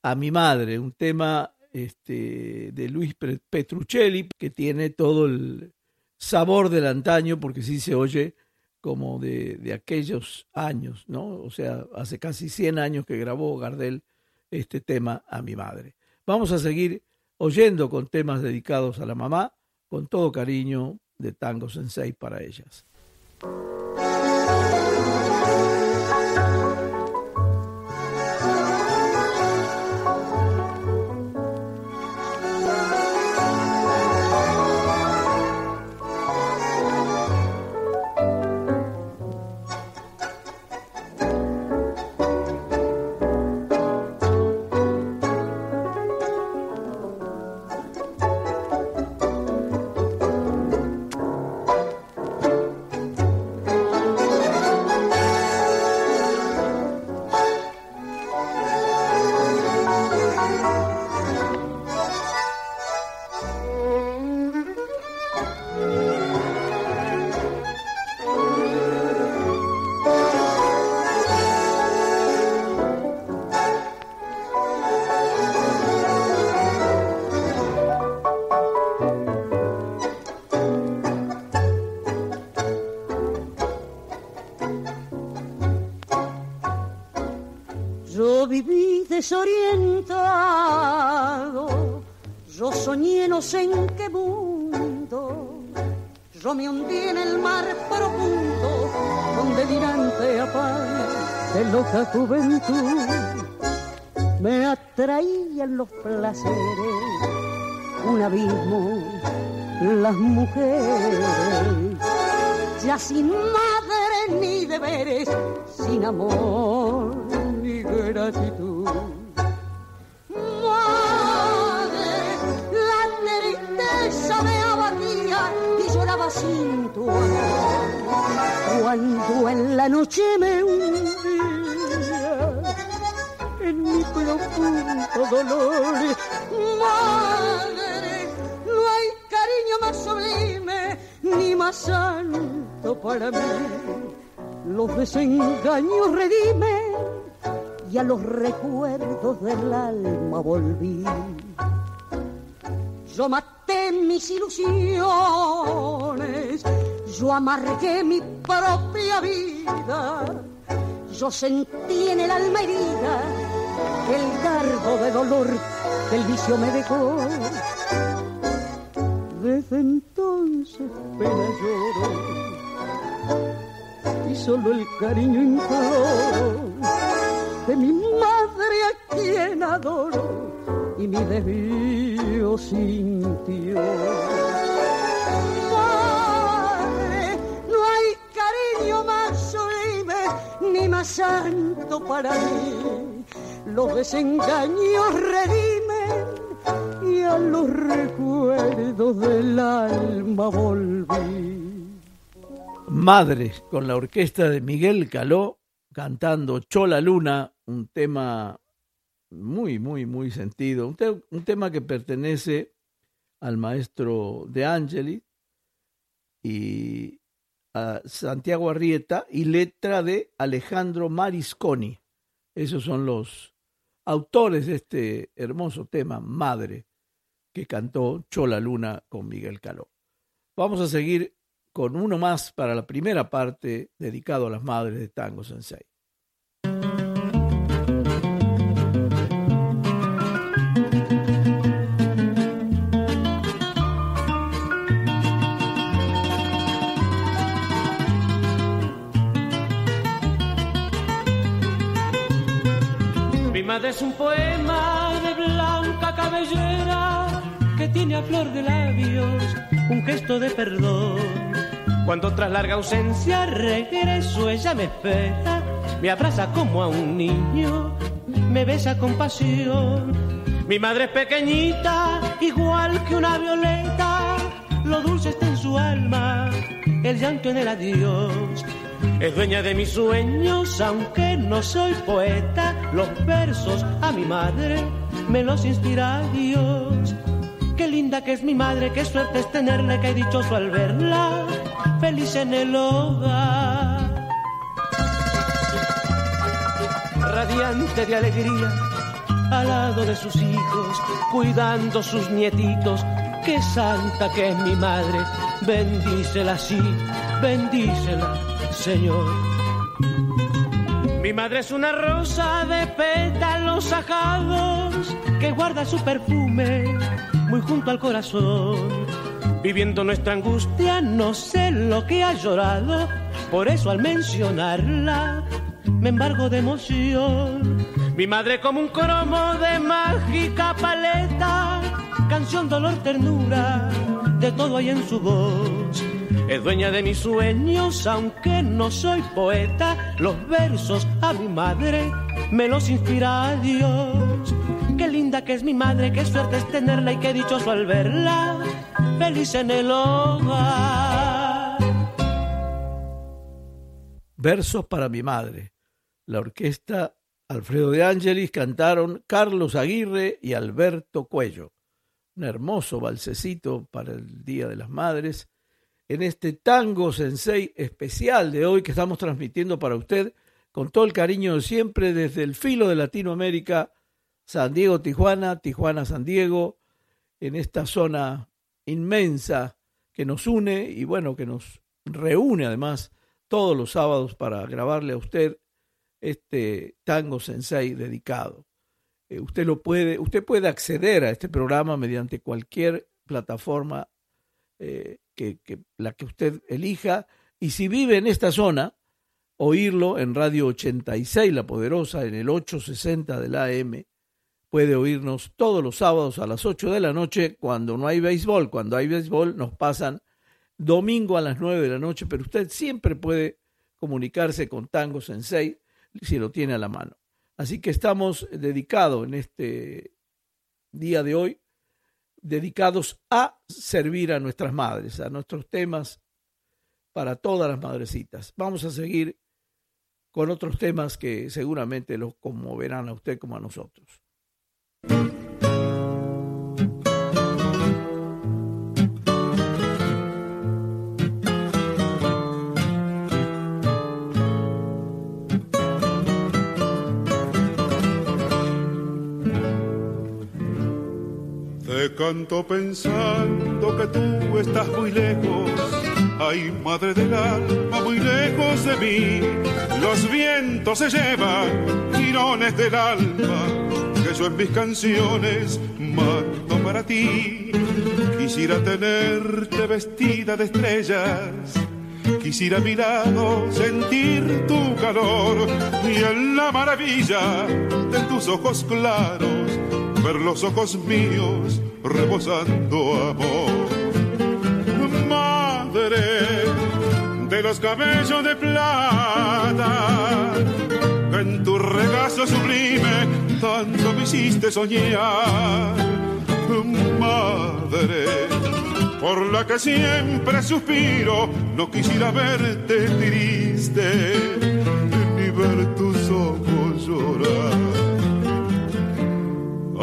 a 0.04 0.16
mi 0.16 0.32
madre, 0.32 0.80
un 0.80 0.92
tema 0.92 1.56
este, 1.74 2.72
de 2.72 2.90
Luis 2.90 3.16
Petruccelli, 3.16 4.30
que 4.38 4.50
tiene 4.50 4.92
todo 4.92 5.26
el 5.26 5.74
sabor 6.18 6.70
del 6.70 6.88
antaño, 6.88 7.40
porque 7.40 7.62
sí 7.62 7.80
se 7.80 7.96
oye 7.96 8.36
como 8.80 9.18
de, 9.20 9.58
de, 9.58 9.74
aquellos 9.74 10.48
años, 10.54 11.06
¿no? 11.08 11.26
O 11.42 11.50
sea, 11.50 11.88
hace 11.96 12.20
casi 12.20 12.50
100 12.50 12.78
años 12.78 13.06
que 13.06 13.18
grabó 13.18 13.58
Gardel 13.58 14.04
este 14.52 14.80
tema 14.80 15.24
a 15.28 15.42
mi 15.42 15.56
madre. 15.56 15.96
Vamos 16.28 16.52
a 16.52 16.60
seguir 16.60 17.04
oyendo 17.38 17.90
con 17.90 18.08
temas 18.08 18.44
dedicados 18.44 19.00
a 19.00 19.08
la 19.08 19.16
mamá, 19.16 19.56
con 19.90 20.08
todo 20.08 20.32
cariño, 20.32 21.00
de 21.18 21.32
Tango 21.32 21.70
Sensei 21.70 22.14
para 22.14 22.44
ellas. 22.44 22.86
Delirante 99.68 100.40
apaga 100.42 101.08
de 101.54 101.66
loca 101.72 102.06
juventud 102.14 103.00
me 104.42 104.66
atraían 104.66 105.78
los 105.78 105.90
placeres, 106.04 106.96
un 108.06 108.22
abismo, 108.22 109.02
las 109.82 110.16
mujeres, 110.16 111.98
ya 112.86 113.00
sin 113.00 113.30
madre 113.30 114.40
ni 114.40 114.66
deberes, 114.66 115.30
sin 115.78 116.06
amor 116.06 117.16
gratitud. 118.16 118.88
Madre, 120.30 122.10
la 122.72 123.02
tristeza 123.22 124.42
me 124.44 124.58
abatía 124.60 125.52
y 125.80 125.94
lloraba 125.94 126.30
sin 126.30 126.90
tu 126.94 127.10
amor. 127.10 127.75
Cuando 128.96 129.50
en 129.50 129.76
la 129.76 129.90
noche 129.90 130.22
me 130.40 130.64
hundía 130.64 131.44
en 133.60 133.84
mi 133.84 134.02
profundo 134.04 135.26
dolor. 135.30 135.96
Madre, 136.80 138.30
no 138.66 138.88
hay 138.94 139.08
cariño 139.30 139.76
más 139.82 139.98
sublime 140.02 140.98
ni 141.24 141.56
más 141.56 141.76
santo 141.76 142.98
para 143.02 143.32
mí. 143.32 143.38
Los 144.70 144.96
desengaños 144.96 146.14
redimen 146.14 146.94
y 147.92 147.98
a 147.98 148.04
los 148.04 148.24
recuerdos 148.24 149.42
del 149.42 149.74
alma 149.74 150.40
volví. 150.40 151.04
Yo 153.14 153.28
maté 153.28 153.92
mis 153.92 154.32
ilusiones, 154.32 155.04
yo 157.20 157.32
amargué 157.32 158.04
mi 158.04 158.22
propia 158.44 159.22
vida, 159.22 160.26
yo 161.18 161.32
sentí 161.32 162.10
en 162.10 162.20
el 162.20 162.32
alma 162.32 162.62
herida 162.62 163.22
el 164.14 164.42
cargo 164.44 164.98
de 164.98 165.12
dolor 165.12 165.48
que 166.10 166.16
el 166.16 166.24
vicio 166.24 166.58
me 166.58 166.72
dejó. 166.72 167.18
Desde 169.42 169.80
entonces 169.80 170.90
pena 171.18 171.48
lloro 171.60 172.10
y 174.30 174.36
solo 174.36 174.72
el 174.72 174.86
cariño 175.00 175.42
imploro 175.42 176.64
de 177.68 177.76
mi 177.76 177.94
madre 177.94 178.76
a 178.90 179.16
quien 179.16 179.64
adoro 179.64 180.52
y 180.98 181.08
mi 181.08 181.24
desvío 181.24 182.58
sintió. 182.58 183.82
Ni 190.62 190.88
más 190.88 191.08
santo 191.08 192.04
para 192.04 192.32
mí. 192.32 193.24
Los 193.68 193.96
desengaños 193.96 195.14
redimen 195.14 196.46
y 197.04 197.22
a 197.22 197.38
los 197.38 197.70
recuerdos 197.70 199.20
del 199.20 199.60
alma 199.60 200.50
volví. 200.50 201.56
Madre, 202.88 203.52
con 203.70 203.88
la 203.88 203.96
orquesta 203.96 204.50
de 204.50 204.62
Miguel 204.62 205.10
Caló, 205.10 205.60
cantando 205.92 206.60
Chola 206.60 207.02
Luna, 207.02 207.54
un 207.66 207.88
tema 207.88 208.60
muy, 209.32 209.80
muy, 209.80 210.06
muy 210.06 210.32
sentido, 210.32 210.88
un, 210.88 211.44
tema 211.44 211.72
que 211.72 211.82
pertenece 211.82 212.74
al 213.40 213.58
maestro 213.58 214.46
de 214.48 214.66
Angeli 214.66 215.24
y 216.44 217.20
Santiago 218.06 218.70
Arrieta 218.70 219.26
y 219.30 219.46
letra 219.46 220.02
de 220.02 220.34
Alejandro 220.38 221.10
Marisconi. 221.10 222.00
Esos 222.56 222.86
son 222.86 223.06
los 223.06 223.54
autores 224.06 224.66
de 224.66 224.76
este 224.76 225.32
hermoso 225.36 225.86
tema, 225.86 226.20
Madre, 226.20 226.88
que 227.54 227.66
cantó 227.66 228.26
Chola 228.30 228.60
Luna 228.60 229.04
con 229.10 229.28
Miguel 229.28 229.60
Caló. 229.60 229.90
Vamos 230.56 230.80
a 230.80 230.88
seguir 230.88 231.36
con 231.74 231.98
uno 231.98 232.18
más 232.18 232.54
para 232.54 232.76
la 232.76 232.88
primera 232.88 233.30
parte 233.30 233.92
dedicado 233.98 234.48
a 234.48 234.52
las 234.52 234.64
madres 234.64 234.98
de 234.98 235.10
Tango 235.10 235.44
Sensei. 235.44 235.86
Es 253.84 254.02
un 254.02 254.14
poema 254.14 255.12
de 255.22 255.34
blanca 255.34 256.16
cabellera 256.16 257.42
que 257.78 257.90
tiene 257.90 258.16
a 258.16 258.24
flor 258.24 258.50
de 258.54 258.62
labios 258.62 259.44
un 259.90 260.02
gesto 260.04 260.40
de 260.40 260.50
perdón. 260.50 261.20
Cuando 262.06 262.34
tras 262.34 262.52
larga 262.52 262.76
ausencia 262.76 263.46
regreso, 263.46 264.50
ella 264.50 264.74
me 264.74 264.86
espera, 264.86 265.62
me 266.02 266.10
abraza 266.10 266.54
como 266.54 266.84
a 266.84 266.88
un 266.88 267.18
niño, 267.18 267.98
me 268.50 268.64
besa 268.64 268.98
con 268.98 269.16
pasión. 269.16 270.14
Mi 270.68 270.80
madre 270.80 271.06
es 271.06 271.10
pequeñita, 271.10 272.22
igual 272.40 273.04
que 273.06 273.16
una 273.16 273.38
violeta, 273.38 274.38
lo 274.86 275.02
dulce 275.02 275.30
está 275.30 275.48
en 275.48 275.55
el 277.04 277.20
llanto 277.20 277.50
en 277.50 277.58
el 277.58 277.68
adiós 277.68 278.66
es 279.20 279.34
dueña 279.34 279.62
de 279.62 279.74
mis 279.74 279.90
sueños, 279.90 280.82
aunque 280.82 281.38
no 281.38 281.64
soy 281.64 281.94
poeta. 282.06 282.76
Los 282.94 283.08
versos 283.26 283.86
a 284.02 284.12
mi 284.12 284.26
madre 284.26 284.84
me 285.30 285.44
los 285.44 285.64
inspira 285.66 286.22
Dios. 286.34 287.16
Qué 287.78 287.88
linda 287.88 288.24
que 288.24 288.34
es 288.34 288.44
mi 288.44 288.54
madre, 288.54 288.92
qué 288.94 289.06
suerte 289.06 289.40
es 289.40 289.52
tenerla, 289.52 290.00
qué 290.02 290.14
dichoso 290.14 290.56
al 290.56 290.70
verla, 290.70 291.46
feliz 292.00 292.36
en 292.36 292.54
el 292.54 292.76
hogar. 292.76 294.14
Radiante 297.20 298.06
de 298.06 298.16
alegría, 298.16 298.74
al 299.52 299.68
lado 299.68 300.06
de 300.06 300.16
sus 300.16 300.36
hijos, 300.36 300.98
cuidando 301.32 302.02
sus 302.04 302.30
nietitos, 302.30 303.06
qué 303.46 303.62
santa 303.62 304.32
que 304.34 304.50
es 304.50 304.58
mi 304.60 304.76
madre, 304.76 305.20
bendícela 305.62 306.54
así, 306.54 306.80
bendícela 307.42 308.36
Señor. 308.72 309.26
Mi 311.22 311.32
madre 311.32 311.60
es 311.60 311.72
una 311.72 311.92
rosa 311.92 312.66
de 312.66 312.88
pétalos 312.88 313.92
ajados 313.94 315.16
que 315.40 315.52
guarda 315.52 315.86
su 315.86 315.98
perfume 316.04 316.98
muy 317.50 317.62
junto 317.62 317.92
al 317.92 318.00
corazón. 318.00 319.06
Viviendo 319.62 320.04
nuestra 320.04 320.34
angustia, 320.34 321.02
no 321.02 321.34
sé 321.34 321.72
lo 321.72 322.06
que 322.06 322.24
ha 322.24 322.34
llorado, 322.34 323.08
por 323.52 323.68
eso 323.68 323.90
al 323.90 324.00
mencionarla 324.02 325.44
me 325.86 326.10
embargo 326.10 326.50
de 326.50 326.60
emoción. 326.60 327.86
Mi 328.16 328.28
madre 328.28 328.60
como 328.60 328.80
un 328.80 328.88
cromo 328.90 329.56
de 329.56 329.80
mágica 329.80 330.76
paleta, 330.80 331.82
canción, 332.28 332.70
dolor, 332.70 332.96
ternura, 333.04 333.90
de 334.40 334.52
todo 334.52 334.78
hay 334.78 334.90
en 334.90 335.08
su 335.08 335.20
voz 335.20 336.04
es 336.48 336.64
dueña 336.64 336.92
de 336.92 337.02
mis 337.02 337.18
sueños, 337.18 338.06
aunque 338.06 338.62
no 338.62 338.92
soy 338.92 339.22
poeta. 339.34 340.16
Los 340.20 340.36
versos 340.48 341.08
a 341.22 341.34
mi 341.34 341.48
madre 341.48 342.12
me 342.52 342.68
los 342.68 342.88
inspira 342.90 343.60
Dios. 343.64 344.54
Qué 344.96 345.08
linda 345.08 345.44
que 345.44 345.54
es 345.54 345.64
mi 345.64 345.74
madre, 345.74 346.14
qué 346.14 346.24
suerte 346.24 346.58
es 346.58 346.68
tenerla 346.70 347.14
y 347.14 347.18
qué 347.18 347.34
dichoso 347.34 347.72
al 347.72 347.88
verla, 347.88 348.60
feliz 349.18 349.56
en 349.56 349.72
el 349.72 349.90
hogar. 349.90 351.78
Versos 354.38 354.86
para 354.86 355.10
mi 355.10 355.24
madre. 355.24 355.74
La 356.28 356.40
orquesta 356.40 357.16
Alfredo 357.48 357.90
de 357.90 358.04
Ángelis 358.04 358.52
cantaron 358.52 359.24
Carlos 359.26 359.76
Aguirre 359.76 360.38
y 360.42 360.54
Alberto 360.54 361.26
Cuello. 361.26 361.75
Un 362.36 362.44
hermoso 362.44 363.00
balsecito 363.00 363.86
para 363.90 364.12
el 364.12 364.44
Día 364.44 364.68
de 364.68 364.76
las 364.76 364.90
Madres 364.90 365.48
en 366.08 366.22
este 366.22 366.54
Tango 366.54 367.14
Sensei 367.14 367.74
especial 367.76 368.52
de 368.52 368.66
hoy 368.66 368.82
que 368.82 368.92
estamos 368.92 369.18
transmitiendo 369.18 369.80
para 369.80 369.96
usted 369.96 370.34
con 370.72 370.90
todo 370.90 371.06
el 371.06 371.14
cariño 371.14 371.56
de 371.56 371.62
siempre 371.62 372.14
desde 372.14 372.44
el 372.44 372.54
filo 372.54 372.90
de 372.90 372.96
Latinoamérica, 372.96 373.94
San 374.46 374.74
Diego, 374.74 375.02
Tijuana, 375.02 375.60
Tijuana, 375.60 376.04
San 376.04 376.26
Diego, 376.26 376.78
en 377.40 377.56
esta 377.56 377.86
zona 377.86 378.50
inmensa 378.86 379.78
que 380.12 380.26
nos 380.26 380.46
une 380.46 380.90
y 380.90 381.06
bueno, 381.06 381.38
que 381.38 381.46
nos 381.46 381.82
reúne 382.04 382.66
además 382.66 383.14
todos 383.48 383.78
los 383.78 383.92
sábados 383.92 384.36
para 384.36 384.66
grabarle 384.66 385.14
a 385.14 385.18
usted 385.18 385.58
este 386.20 386.98
Tango 387.06 387.40
Sensei 387.40 387.94
dedicado. 387.94 388.66
Eh, 389.30 389.40
usted 389.40 389.66
lo 389.66 389.82
puede, 389.82 390.20
usted 390.20 390.44
puede 390.44 390.68
acceder 390.68 391.24
a 391.24 391.32
este 391.32 391.50
programa 391.50 391.98
mediante 391.98 392.42
cualquier 392.42 393.08
plataforma 393.26 394.10
eh, 394.80 395.18
que, 395.36 395.60
la 395.98 396.14
que 396.14 396.26
usted 396.26 396.62
elija. 396.68 397.28
Y 397.60 397.72
si 397.72 397.88
vive 397.88 398.18
en 398.18 398.28
esta 398.28 398.52
zona, 398.52 398.96
oírlo 399.58 400.20
en 400.20 400.36
Radio 400.36 400.68
86, 400.68 401.54
La 401.54 401.66
Poderosa, 401.66 402.26
en 402.26 402.36
el 402.36 402.50
860 402.50 403.40
de 403.40 403.50
la 403.50 403.66
AM. 403.66 404.04
Puede 404.70 404.96
oírnos 404.96 405.54
todos 405.56 405.82
los 405.84 405.98
sábados 405.98 406.40
a 406.40 406.48
las 406.48 406.66
8 406.66 406.92
de 406.92 407.00
la 407.00 407.14
noche 407.14 407.56
cuando 407.56 407.98
no 407.98 408.08
hay 408.08 408.20
béisbol. 408.20 408.70
Cuando 408.70 408.98
hay 408.98 409.08
béisbol 409.08 409.56
nos 409.56 409.74
pasan 409.74 410.22
domingo 410.78 411.38
a 411.38 411.42
las 411.42 411.60
9 411.60 411.82
de 411.82 411.90
la 411.90 412.00
noche, 412.00 412.26
pero 412.26 412.44
usted 412.44 412.70
siempre 412.70 413.16
puede 413.16 413.60
comunicarse 413.98 414.68
con 414.68 414.88
Tango 414.88 415.22
Sensei 415.22 415.80
si 416.22 416.38
lo 416.38 416.52
tiene 416.52 416.74
a 416.74 416.78
la 416.78 416.90
mano. 416.90 417.16
Así 417.58 417.80
que 417.80 417.90
estamos 417.90 418.48
dedicados 418.52 419.26
en 419.26 419.34
este 419.34 420.14
día 420.92 421.24
de 421.24 421.36
hoy, 421.36 421.62
dedicados 422.42 423.22
a 423.30 423.60
servir 423.68 424.34
a 424.34 424.40
nuestras 424.40 424.74
madres, 424.74 425.20
a 425.20 425.30
nuestros 425.30 425.70
temas 425.70 426.22
para 427.14 427.38
todas 427.38 427.70
las 427.70 427.80
madrecitas. 427.80 428.54
Vamos 428.58 428.84
a 428.84 428.92
seguir 428.92 429.40
con 430.32 430.50
otros 430.50 430.78
temas 430.78 431.18
que 431.18 431.50
seguramente 431.50 432.18
los 432.18 432.36
conmoverán 432.36 433.08
a 433.08 433.14
usted 433.14 433.40
como 433.40 433.56
a 433.56 433.62
nosotros. 433.62 434.22
Canto 452.16 452.66
pensando 452.66 453.98
que 453.98 454.08
tú 454.08 454.58
estás 454.58 454.88
muy 454.88 455.12
lejos. 455.12 455.72
Ay, 456.40 456.74
madre 456.84 457.14
del 457.14 457.34
alma, 457.34 458.02
muy 458.02 458.20
lejos 458.20 458.86
de 458.86 458.96
mí. 458.98 459.42
Los 460.02 460.30
vientos 460.32 461.00
se 461.00 461.10
llevan 461.10 462.12
tirones 462.14 462.76
del 462.78 462.96
alma 462.96 463.66
que 464.24 464.34
yo 464.34 464.48
en 464.48 464.58
mis 464.58 464.70
canciones 464.70 465.80
mando 466.00 466.78
para 466.84 467.04
ti. 467.04 467.72
Quisiera 468.38 468.82
tenerte 468.84 469.88
vestida 469.88 470.56
de 470.56 470.64
estrellas. 470.66 471.74
Quisiera 472.42 472.78
a 472.78 472.82
mi 472.82 472.96
lado 472.96 473.72
sentir 473.72 474.66
tu 474.68 474.96
calor 474.96 475.68
y 476.04 476.24
en 476.24 476.56
la 476.56 476.72
maravilla 476.72 477.66
de 478.12 478.20
tus 478.30 478.48
ojos 478.48 478.86
claros 478.88 479.85
ver 480.26 480.38
los 480.38 480.64
ojos 480.64 480.96
míos 480.96 481.80
rebosando 482.04 483.30
amor. 483.30 483.70
Madre 485.30 486.66
de 487.48 487.62
los 487.62 487.80
cabellos 487.80 488.44
de 488.44 488.56
plata, 488.56 490.54
en 491.32 491.64
tu 491.64 491.78
regazo 491.78 492.48
sublime 492.48 493.28
tanto 493.62 494.14
me 494.14 494.24
hiciste 494.24 494.72
soñar. 494.72 495.94
Madre, 497.20 498.26
por 499.22 499.42
la 499.54 499.66
que 499.66 499.80
siempre 499.80 500.62
suspiro, 500.64 501.50
no 501.76 501.90
quisiera 501.90 502.32
verte 502.32 503.08
triste, 503.22 504.34
ni 505.38 505.50
ver 505.52 505.96
tus 505.96 506.30
ojos 506.30 507.08
llorar. 507.08 508.15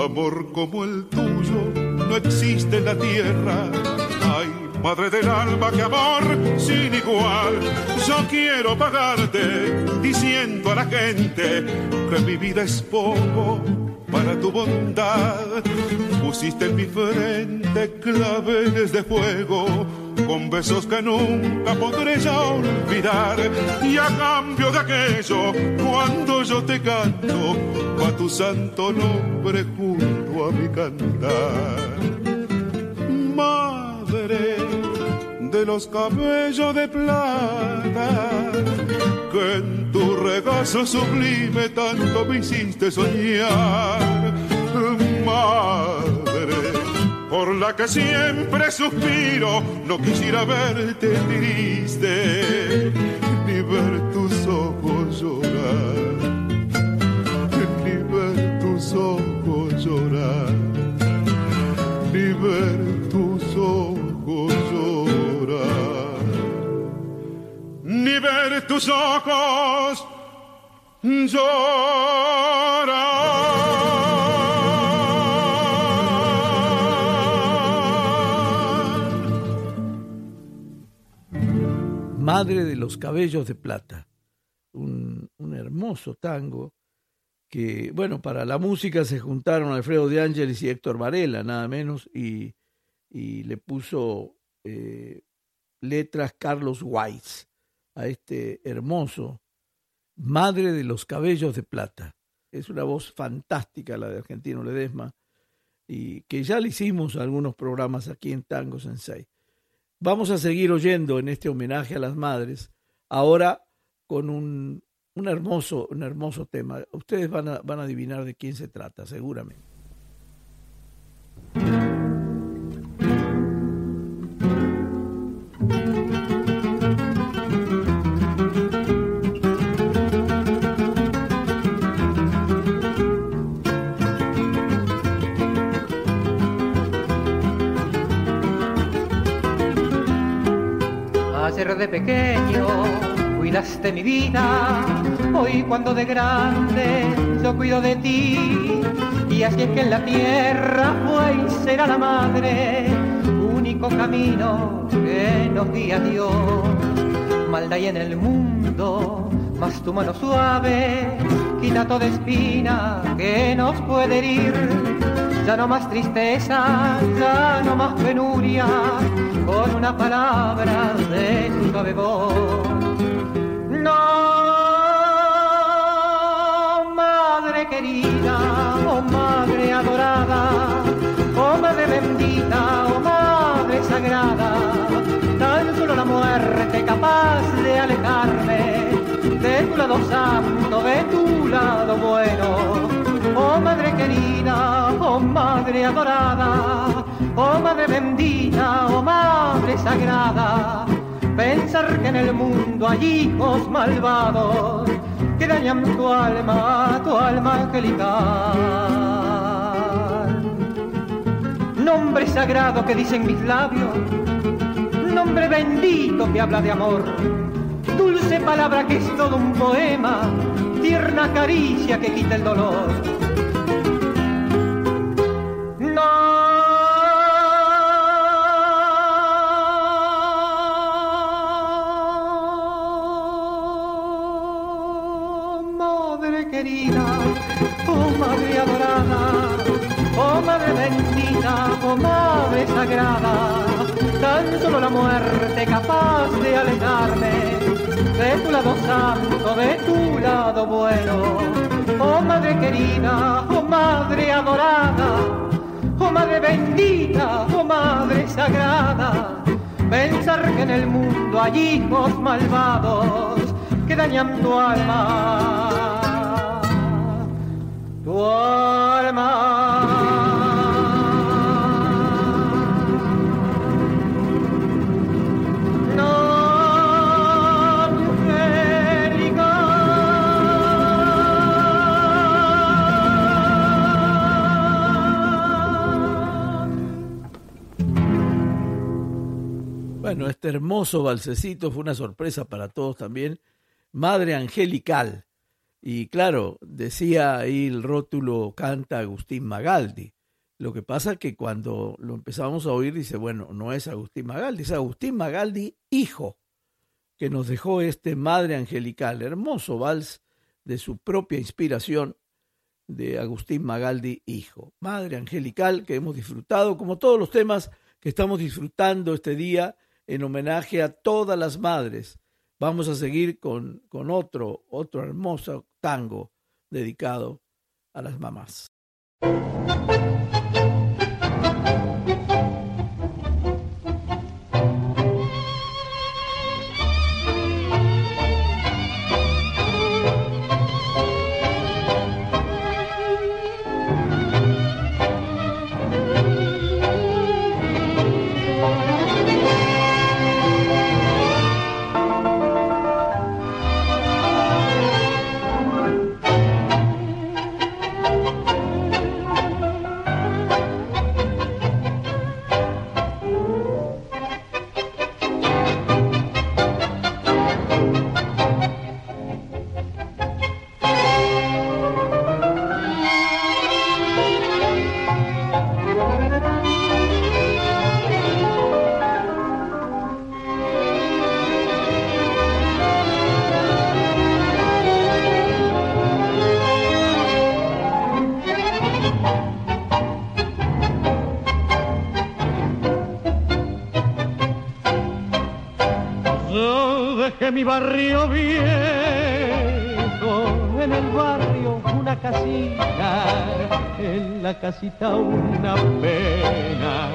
Amor 0.04 0.50
como 0.52 0.82
el 0.82 1.04
tuyo 1.04 1.72
no 1.76 2.16
existe 2.16 2.78
en 2.78 2.84
la 2.84 2.98
tierra. 2.98 3.70
Ay, 4.20 4.48
madre 4.82 5.10
del 5.10 5.28
alma, 5.28 5.70
que 5.70 5.82
amor 5.82 6.24
sin 6.58 6.92
igual. 6.92 7.60
Yo 8.06 8.16
quiero 8.28 8.76
pagarte 8.76 9.84
diciendo 10.02 10.72
a 10.72 10.74
la 10.74 10.86
gente 10.86 11.64
que 12.10 12.18
mi 12.26 12.36
vida 12.36 12.62
es 12.62 12.82
poco 12.82 13.60
para 14.10 14.38
tu 14.40 14.50
bondad. 14.50 15.62
Pusiste 16.20 16.66
en 16.66 16.74
mi 16.74 16.84
frente 16.84 18.00
claveles 18.00 18.90
de 18.90 19.04
fuego 19.04 19.86
con 20.26 20.50
besos 20.50 20.86
que 20.86 21.02
nunca 21.02 21.74
podré 21.74 22.18
ya 22.18 22.40
olvidar. 22.40 23.38
Y 23.82 23.96
a 23.96 24.06
cambio 24.06 24.70
de 24.70 24.78
aquello, 24.78 25.52
cuando 25.82 26.42
yo 26.42 26.62
te 26.62 26.80
canto, 26.80 27.56
a 28.06 28.16
tu 28.16 28.28
santo 28.28 28.92
nombre 28.92 29.64
junto 29.76 30.44
a 30.46 30.52
mi 30.52 30.68
cantar. 30.68 31.98
Madre 33.34 34.56
de 35.52 35.66
los 35.66 35.86
cabellos 35.86 36.74
de 36.74 36.88
plata, 36.88 38.30
que 39.30 39.54
en 39.54 39.92
tu 39.92 40.16
regazo 40.16 40.86
sublime 40.86 41.68
tanto 41.70 42.24
me 42.24 42.38
hiciste 42.38 42.90
soñar. 42.90 44.32
Madre 45.24 46.71
por 47.32 47.54
la 47.54 47.74
que 47.74 47.88
siempre 47.88 48.70
suspiro, 48.70 49.62
no 49.86 49.96
quisiera 49.96 50.44
verte 50.44 51.08
triste, 51.30 52.92
ni 53.46 53.62
ver 53.62 54.12
tus 54.12 54.46
ojos 54.46 55.18
llorar, 55.18 55.96
ni 57.84 57.96
ver 58.12 58.60
tus 58.60 58.92
ojos 58.92 59.82
llorar, 59.82 60.52
ni 62.12 62.34
ver 62.34 63.08
tus 63.08 63.42
ojos 63.56 64.52
llorar, 64.70 66.18
ni 67.82 68.18
ver 68.18 68.66
tus 68.66 68.90
ojos 68.90 70.06
llorar. 71.02 72.12
Madre 82.42 82.64
de 82.64 82.74
los 82.74 82.96
Cabellos 82.96 83.46
de 83.46 83.54
Plata, 83.54 84.08
un, 84.72 85.30
hermoso 85.54 86.16
tango 86.16 86.74
que, 87.48 87.92
bueno, 87.92 88.20
para 88.20 88.44
la 88.44 88.58
música 88.58 89.04
se 89.04 89.20
juntaron 89.20 89.72
Alfredo 89.72 90.08
de 90.08 90.20
Ángeles 90.20 90.60
y 90.60 90.68
Héctor 90.68 90.98
Varela, 90.98 91.44
nada 91.44 91.68
menos, 91.68 92.10
y, 92.12 92.52
y 93.08 93.44
le 93.44 93.58
puso 93.58 94.34
eh, 94.64 95.22
letras 95.80 96.34
Carlos 96.36 96.82
Weiss 96.82 97.48
a 97.94 98.08
este 98.08 98.60
hermoso 98.68 99.40
Madre 100.16 100.72
de 100.72 100.82
los 100.82 101.06
Cabellos 101.06 101.54
de 101.54 101.62
Plata. 101.62 102.16
Es 102.50 102.68
una 102.68 102.82
voz 102.82 103.12
fantástica 103.12 103.96
la 103.96 104.08
de 104.08 104.18
Argentino 104.18 104.64
Ledesma, 104.64 105.14
y 105.86 106.22
que 106.22 106.42
ya 106.42 106.58
le 106.58 106.70
hicimos 106.70 107.14
algunos 107.14 107.54
programas 107.54 108.08
aquí 108.08 108.32
en 108.32 108.42
Tango 108.42 108.80
Sensei. 108.80 109.28
Vamos 110.04 110.30
a 110.30 110.38
seguir 110.38 110.72
oyendo 110.72 111.20
en 111.20 111.28
este 111.28 111.48
homenaje 111.48 111.94
a 111.94 112.00
las 112.00 112.16
madres, 112.16 112.72
ahora 113.08 113.62
con 114.08 114.30
un, 114.30 114.82
un 115.14 115.28
hermoso, 115.28 115.86
un 115.92 116.02
hermoso 116.02 116.44
tema. 116.44 116.82
Ustedes 116.90 117.30
van 117.30 117.46
a, 117.46 117.60
van 117.62 117.78
a 117.78 117.84
adivinar 117.84 118.24
de 118.24 118.34
quién 118.34 118.56
se 118.56 118.66
trata, 118.66 119.06
seguramente. 119.06 119.71
De 141.62 141.86
pequeño 141.86 142.66
cuidaste 143.38 143.92
mi 143.92 144.02
vida, 144.02 144.84
hoy 145.32 145.62
cuando 145.62 145.94
de 145.94 146.04
grande 146.04 147.04
yo 147.40 147.56
cuido 147.56 147.80
de 147.80 147.94
ti. 147.96 148.82
Y 149.30 149.44
así 149.44 149.62
es 149.62 149.68
que 149.68 149.82
en 149.82 149.90
la 149.90 150.04
tierra 150.04 150.92
fue 151.06 151.48
será 151.64 151.86
la 151.86 151.98
madre, 151.98 152.88
único 153.56 153.88
camino 153.90 154.88
que 154.90 155.48
nos 155.54 155.72
guía 155.72 156.00
Dios. 156.00 156.32
Maldad 157.48 157.76
y 157.76 157.86
en 157.86 157.96
el 157.96 158.16
mundo, 158.16 159.30
más 159.60 159.80
tu 159.82 159.92
mano 159.92 160.12
suave, 160.14 161.16
quita 161.60 161.86
toda 161.86 162.06
espina 162.06 163.02
que 163.16 163.54
nos 163.54 163.80
puede 163.82 164.18
herir. 164.18 164.52
Ya 165.46 165.56
no 165.56 165.68
más 165.68 165.88
tristeza, 165.88 166.98
ya 167.20 167.62
no 167.64 167.76
más 167.76 167.94
penuria, 167.94 168.66
con 169.46 169.74
una 169.74 169.96
palabra 169.96 170.94
de 171.10 171.50
tu 171.50 171.72
cabezón. 171.72 172.82
No, 173.82 173.98
madre 176.94 177.68
querida, 177.68 178.36
oh 178.88 179.02
madre 179.02 179.72
adorada, 179.72 180.42
oh 181.36 181.56
madre 181.60 181.86
bendita, 181.86 182.86
oh 182.86 183.00
madre 183.00 183.82
sagrada, 183.84 184.50
tan 185.38 185.76
solo 185.76 185.94
la 185.96 186.04
muerte 186.04 186.84
capaz 186.84 187.42
de 187.62 187.80
alejarme 187.80 188.62
de 189.40 189.62
tu 189.66 189.76
lado 189.76 189.98
santo, 190.08 190.82
de 190.82 191.04
tu 191.10 191.48
lado 191.48 191.96
bueno. 191.96 192.48
Oh 193.34 193.58
madre 193.60 193.92
querida, 193.94 194.92
oh 195.00 195.18
madre 195.18 195.86
adorada, 195.86 197.01
oh 197.36 197.58
madre 197.60 197.86
bendita, 197.86 198.86
oh 198.88 199.02
madre 199.02 199.76
sagrada, 199.78 200.86
pensar 201.36 202.00
que 202.00 202.08
en 202.08 202.16
el 202.16 202.32
mundo 202.32 202.88
hay 202.88 203.04
hijos 203.04 203.68
malvados 203.70 204.90
que 205.38 205.46
dañan 205.46 205.82
tu 205.96 206.08
alma, 206.08 207.00
tu 207.04 207.16
alma 207.16 207.62
angelical. 207.62 208.52
Nombre 211.76 212.26
sagrado 212.26 212.84
que 212.84 212.94
dicen 212.94 213.26
mis 213.26 213.40
labios, 213.42 213.96
nombre 215.14 215.48
bendito 215.48 216.32
que 216.32 216.40
habla 216.40 216.60
de 216.62 216.70
amor, 216.70 217.02
dulce 217.98 218.40
palabra 218.40 218.86
que 218.86 218.98
es 218.98 219.16
todo 219.16 219.36
un 219.36 219.52
poema, 219.52 220.22
tierna 220.80 221.32
caricia 221.32 221.98
que 221.98 222.12
quita 222.12 222.36
el 222.36 222.44
dolor. 222.44 222.88
Sagrada, 242.82 243.34
tan 244.20 244.60
solo 244.60 244.80
la 244.80 244.88
muerte 244.88 245.64
capaz 245.66 246.28
de 246.42 246.56
alejarme 246.56 247.34
de 248.20 248.30
tu 248.42 248.50
lado 248.50 248.74
santo, 248.86 249.54
de 249.54 249.70
tu 249.86 250.18
lado 250.18 250.66
bueno. 250.66 251.16
Oh 252.00 252.20
madre 252.20 252.58
querida, 252.58 253.44
oh 253.50 253.62
madre 253.62 254.32
adorada, 254.32 255.10
oh 256.00 256.10
madre 256.10 256.40
bendita, 256.40 257.46
oh 257.56 257.62
madre 257.62 258.26
sagrada, 258.26 259.10
pensar 259.88 260.42
que 260.54 260.62
en 260.62 260.70
el 260.70 260.86
mundo 260.88 261.40
hay 261.40 261.56
hijos 261.74 262.18
malvados 262.18 263.54
que 263.86 263.94
dañan 263.94 264.40
tu 264.42 264.58
alma, 264.58 265.70
este 290.42 290.56
hermoso 290.56 291.04
balsecito 291.04 291.70
fue 291.70 291.82
una 291.82 291.94
sorpresa 291.94 292.46
para 292.46 292.68
todos 292.68 292.96
también. 292.96 293.38
Madre 293.92 294.34
Angelical. 294.34 295.24
Y 295.80 296.08
claro, 296.08 296.58
decía 296.62 297.38
ahí 297.38 297.68
el 297.68 297.84
rótulo 297.84 298.52
canta 298.56 298.98
Agustín 298.98 299.44
Magaldi. 299.46 300.14
Lo 300.58 300.72
que 300.72 300.82
pasa 300.82 301.12
es 301.12 301.18
que 301.18 301.36
cuando 301.36 301.94
lo 302.00 302.16
empezamos 302.16 302.66
a 302.66 302.72
oír 302.72 302.92
dice, 302.92 303.16
bueno, 303.16 303.50
no 303.52 303.72
es 303.72 303.86
Agustín 303.86 304.26
Magaldi, 304.26 304.64
es 304.64 304.72
Agustín 304.72 305.14
Magaldi 305.14 305.76
hijo, 305.90 306.38
que 307.16 307.30
nos 307.30 307.46
dejó 307.46 307.80
este 307.80 308.16
Madre 308.16 308.56
Angelical, 308.56 309.22
hermoso 309.22 309.78
vals 309.78 310.22
de 310.64 310.76
su 310.76 310.98
propia 310.98 311.38
inspiración 311.38 312.16
de 312.88 313.20
Agustín 313.20 313.62
Magaldi 313.62 314.24
hijo. 314.26 314.72
Madre 314.80 315.18
Angelical 315.18 315.84
que 315.86 315.94
hemos 315.94 316.16
disfrutado, 316.16 316.76
como 316.76 316.98
todos 316.98 317.16
los 317.16 317.30
temas 317.30 317.70
que 318.00 318.08
estamos 318.08 318.40
disfrutando 318.40 319.14
este 319.14 319.36
día 319.36 319.76
en 320.06 320.22
homenaje 320.22 320.82
a 320.82 320.92
todas 320.92 321.38
las 321.38 321.58
madres. 321.58 322.18
Vamos 322.60 322.88
a 322.88 322.94
seguir 322.94 323.40
con, 323.40 323.82
con 323.88 324.10
otro, 324.10 324.64
otro 324.68 325.02
hermoso 325.02 325.66
tango 325.80 326.32
dedicado 326.70 327.42
a 327.94 328.02
las 328.02 328.18
mamás. 328.18 328.68
Casita 404.62 405.16
una 405.16 405.74
pena, 406.00 407.08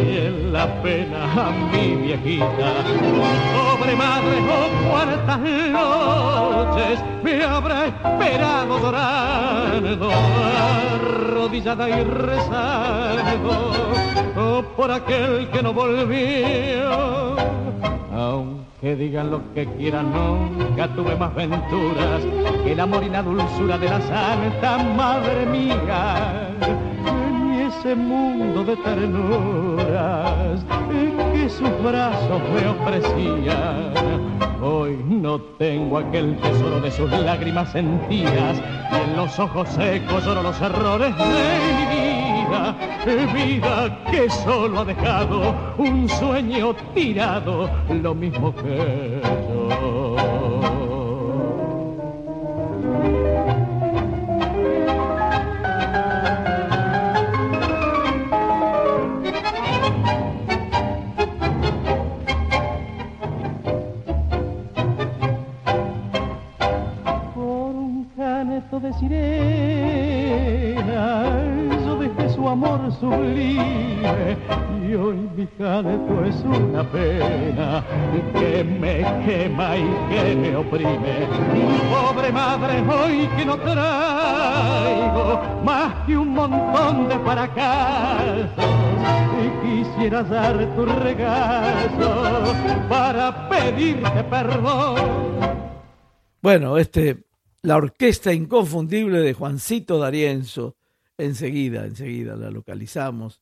y 0.00 0.16
en 0.16 0.52
la 0.52 0.80
pena 0.80 1.24
a 1.24 1.50
mi 1.50 1.96
viejita. 1.96 2.70
Pobre 3.52 3.96
madre, 3.96 4.36
oh 4.48 4.68
cuántas 4.88 5.40
noches 5.72 7.00
me 7.24 7.42
habrá 7.42 7.86
esperado 7.86 8.78
llorando, 8.78 10.08
arrodillada 10.94 11.90
y 11.90 12.04
rezando, 12.04 13.72
oh, 14.36 14.62
por 14.76 14.92
aquel 14.92 15.50
que 15.50 15.62
no 15.64 15.72
volvió. 15.72 17.34
Aunque 18.14 18.94
digan 18.94 19.32
lo 19.32 19.52
que 19.52 19.66
quieran, 19.66 20.12
nunca 20.12 20.86
tuve 20.94 21.16
más 21.16 21.34
venturas 21.34 22.22
que 22.62 22.70
el 22.70 22.78
amor 22.78 23.02
y 23.02 23.08
la 23.08 23.20
dulzura 23.20 23.78
de 23.78 23.88
la 23.88 24.00
Santa 24.00 24.78
Madre 24.96 25.44
mía. 25.46 26.43
Ese 27.94 28.02
mundo 28.02 28.64
de 28.64 28.76
ternuras 28.78 30.64
que 31.32 31.48
sus 31.48 31.70
brazos 31.80 32.42
me 32.52 32.66
ofrecían. 32.66 33.92
Hoy 34.60 34.98
no 35.08 35.40
tengo 35.58 35.98
aquel 35.98 36.36
tesoro 36.38 36.80
de 36.80 36.90
sus 36.90 37.08
lágrimas 37.12 37.70
sentidas 37.70 38.60
y 38.90 39.10
en 39.10 39.16
los 39.16 39.38
ojos 39.38 39.68
secos 39.68 40.24
lloro 40.24 40.42
los 40.42 40.60
errores 40.60 41.16
de 41.16 41.24
mi 41.70 41.86
vida 41.86 42.24
vida 43.32 44.04
que 44.10 44.28
solo 44.28 44.80
ha 44.80 44.84
dejado 44.84 45.54
un 45.78 46.08
sueño 46.08 46.74
tirado, 46.94 47.70
lo 48.02 48.12
mismo 48.12 48.52
que 48.56 49.20
yo. 49.22 49.63
Quema 79.74 79.78
y 79.78 80.14
que 80.14 80.36
me 80.36 80.56
oprime. 80.56 81.28
Pobre 81.90 82.32
madre, 82.32 82.80
hoy 82.80 83.28
que 83.36 83.44
no 83.44 83.56
traigo 83.58 85.42
más 85.64 86.06
que 86.06 86.16
un 86.16 86.28
montón 86.30 87.08
de 87.08 87.18
fracasos 87.20 88.50
y 89.42 89.48
quisiera 89.66 90.22
dar 90.22 90.74
tu 90.74 90.86
regazo 90.86 92.54
para 92.88 93.48
pedirte 93.48 94.24
perdón. 94.24 95.34
Bueno, 96.40 96.76
este, 96.76 97.24
la 97.62 97.76
orquesta 97.76 98.32
inconfundible 98.32 99.20
de 99.20 99.32
Juancito 99.32 99.98
D'Arienzo, 99.98 100.76
enseguida, 101.16 101.86
enseguida 101.86 102.36
la 102.36 102.50
localizamos. 102.50 103.40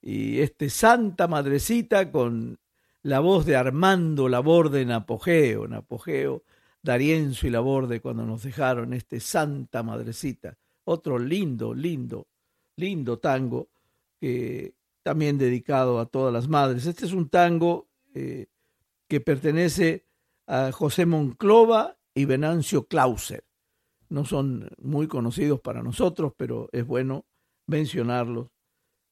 Y 0.00 0.40
este 0.40 0.68
Santa 0.68 1.26
Madrecita 1.26 2.12
con 2.12 2.58
la 3.04 3.20
voz 3.20 3.44
de 3.44 3.54
Armando 3.54 4.30
Laborde 4.30 4.80
en 4.80 4.90
apogeo, 4.90 5.66
en 5.66 5.74
apogeo, 5.74 6.42
D'Arienzo 6.82 7.46
y 7.46 7.50
Laborde 7.50 8.00
cuando 8.00 8.24
nos 8.24 8.42
dejaron 8.42 8.94
este 8.94 9.20
Santa 9.20 9.82
Madrecita. 9.82 10.56
Otro 10.84 11.18
lindo, 11.18 11.74
lindo, 11.74 12.26
lindo 12.76 13.18
tango 13.18 13.68
que 14.18 14.74
también 15.02 15.36
dedicado 15.36 16.00
a 16.00 16.06
todas 16.06 16.32
las 16.32 16.48
madres. 16.48 16.86
Este 16.86 17.04
es 17.04 17.12
un 17.12 17.28
tango 17.28 17.88
eh, 18.14 18.46
que 19.06 19.20
pertenece 19.20 20.06
a 20.46 20.72
José 20.72 21.04
Monclova 21.04 21.98
y 22.14 22.24
Venancio 22.24 22.86
Clauser. 22.86 23.44
No 24.08 24.24
son 24.24 24.70
muy 24.78 25.08
conocidos 25.08 25.60
para 25.60 25.82
nosotros, 25.82 26.32
pero 26.36 26.70
es 26.72 26.86
bueno 26.86 27.26
mencionarlos. 27.66 28.48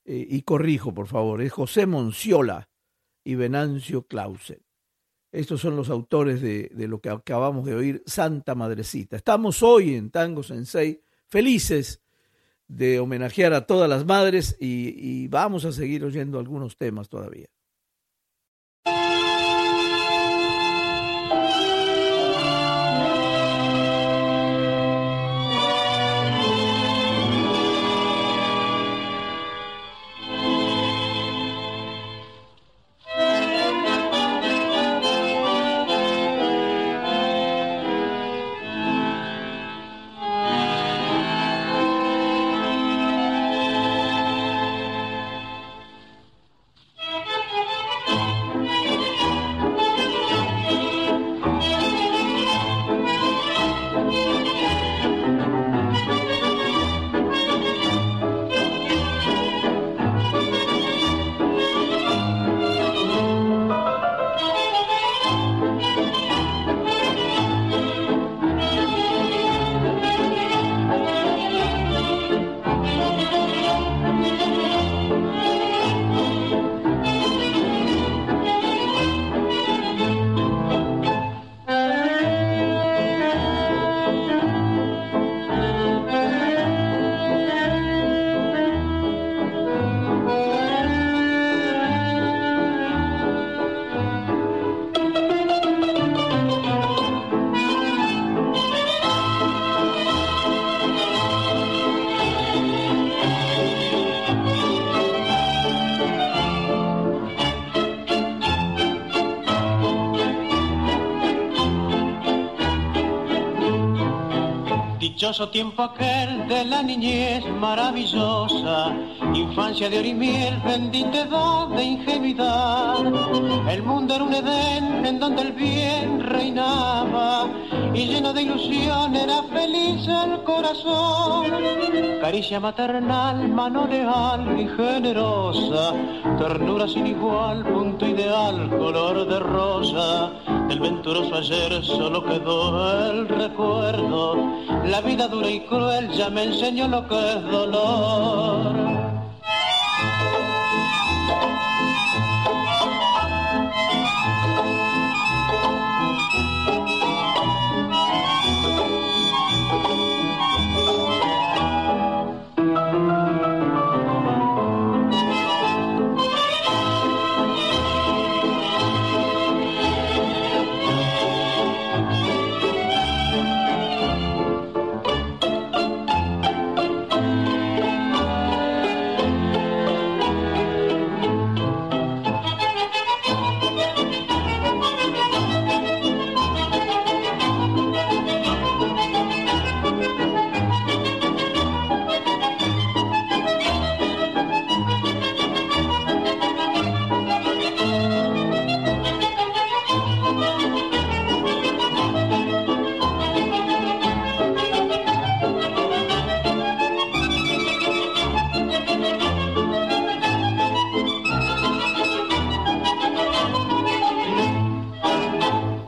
Eh, 0.07 0.27
y 0.31 0.43
corrijo, 0.43 0.95
por 0.95 1.09
favor, 1.09 1.43
es 1.43 1.53
José 1.53 1.87
Monciola 1.87 2.71
y 3.25 3.35
Venancio 3.35 4.07
Clauser. 4.07 4.63
Estos 5.31 5.61
son 5.61 5.77
los 5.77 5.89
autores 5.89 6.43
de, 6.43 6.71
de, 6.75 6.89
lo 6.89 7.01
que 7.01 7.09
acabamos 7.09 7.65
de 7.65 7.75
oír, 7.75 8.03
Santa 8.05 8.55
Madrecita. 8.55 9.17
Estamos 9.17 9.63
hoy 9.63 9.95
en 9.95 10.11
Tango 10.11 10.43
Sensei 10.43 11.03
felices 11.27 12.03
de 12.69 13.01
homenajear 13.01 13.55
a 13.55 13.67
todas 13.67 13.89
las 13.89 14.05
madres 14.05 14.57
y 14.61 15.29
vamos 15.29 15.65
a 15.65 15.73
seguir 15.73 16.05
oyendo 16.05 16.39
algunos 16.39 16.77
temas 16.77 17.09
todavía. 17.09 17.49
Tiempo 115.15 115.83
aquel 115.83 116.49
de 116.49 116.65
la 116.65 116.83
niñez 116.83 117.45
maravillosa, 117.61 118.95
infancia 119.35 119.89
de 119.91 119.99
orimiel, 119.99 120.59
bendita 120.65 121.23
edad 121.23 121.69
de 121.69 121.85
ingenuidad. 121.85 123.69
El 123.69 123.83
mundo 123.83 124.15
era 124.15 124.25
un 124.25 124.35
Edén 124.35 125.07
en 125.07 125.19
donde 125.21 125.43
el 125.43 125.53
bien 125.53 126.21
reinaba 126.21 127.47
y 127.95 128.07
lleno 128.07 128.33
de 128.33 128.43
ilusión 128.43 129.15
era 129.15 129.43
feliz 129.45 130.07
el 130.09 130.43
corazón. 130.45 131.47
Caricia 132.21 132.61
maternal, 132.61 133.49
mano 133.49 133.87
leal 133.87 134.59
y 134.59 134.67
generosa, 134.69 135.93
ternura 136.39 136.89
sin 136.89 137.07
igual, 137.07 137.65
punto 137.65 138.07
ideal, 138.07 138.71
color 138.71 139.27
de 139.27 139.39
rosa. 139.41 140.33
Del 140.69 140.81
venturoso 140.81 141.35
ayer 141.35 141.85
solo 141.85 142.25
quedó 142.25 143.11
el 143.11 143.29
recuerdo. 143.29 144.37
Vida 145.05 145.29
dura 145.29 145.49
y 145.49 145.61
cruel 145.61 146.11
ya 146.13 146.31
me 146.31 146.45
enseñó 146.45 146.89
lo 146.89 147.07
que 147.07 147.33
es 147.33 147.43
dolor. 147.43 149.02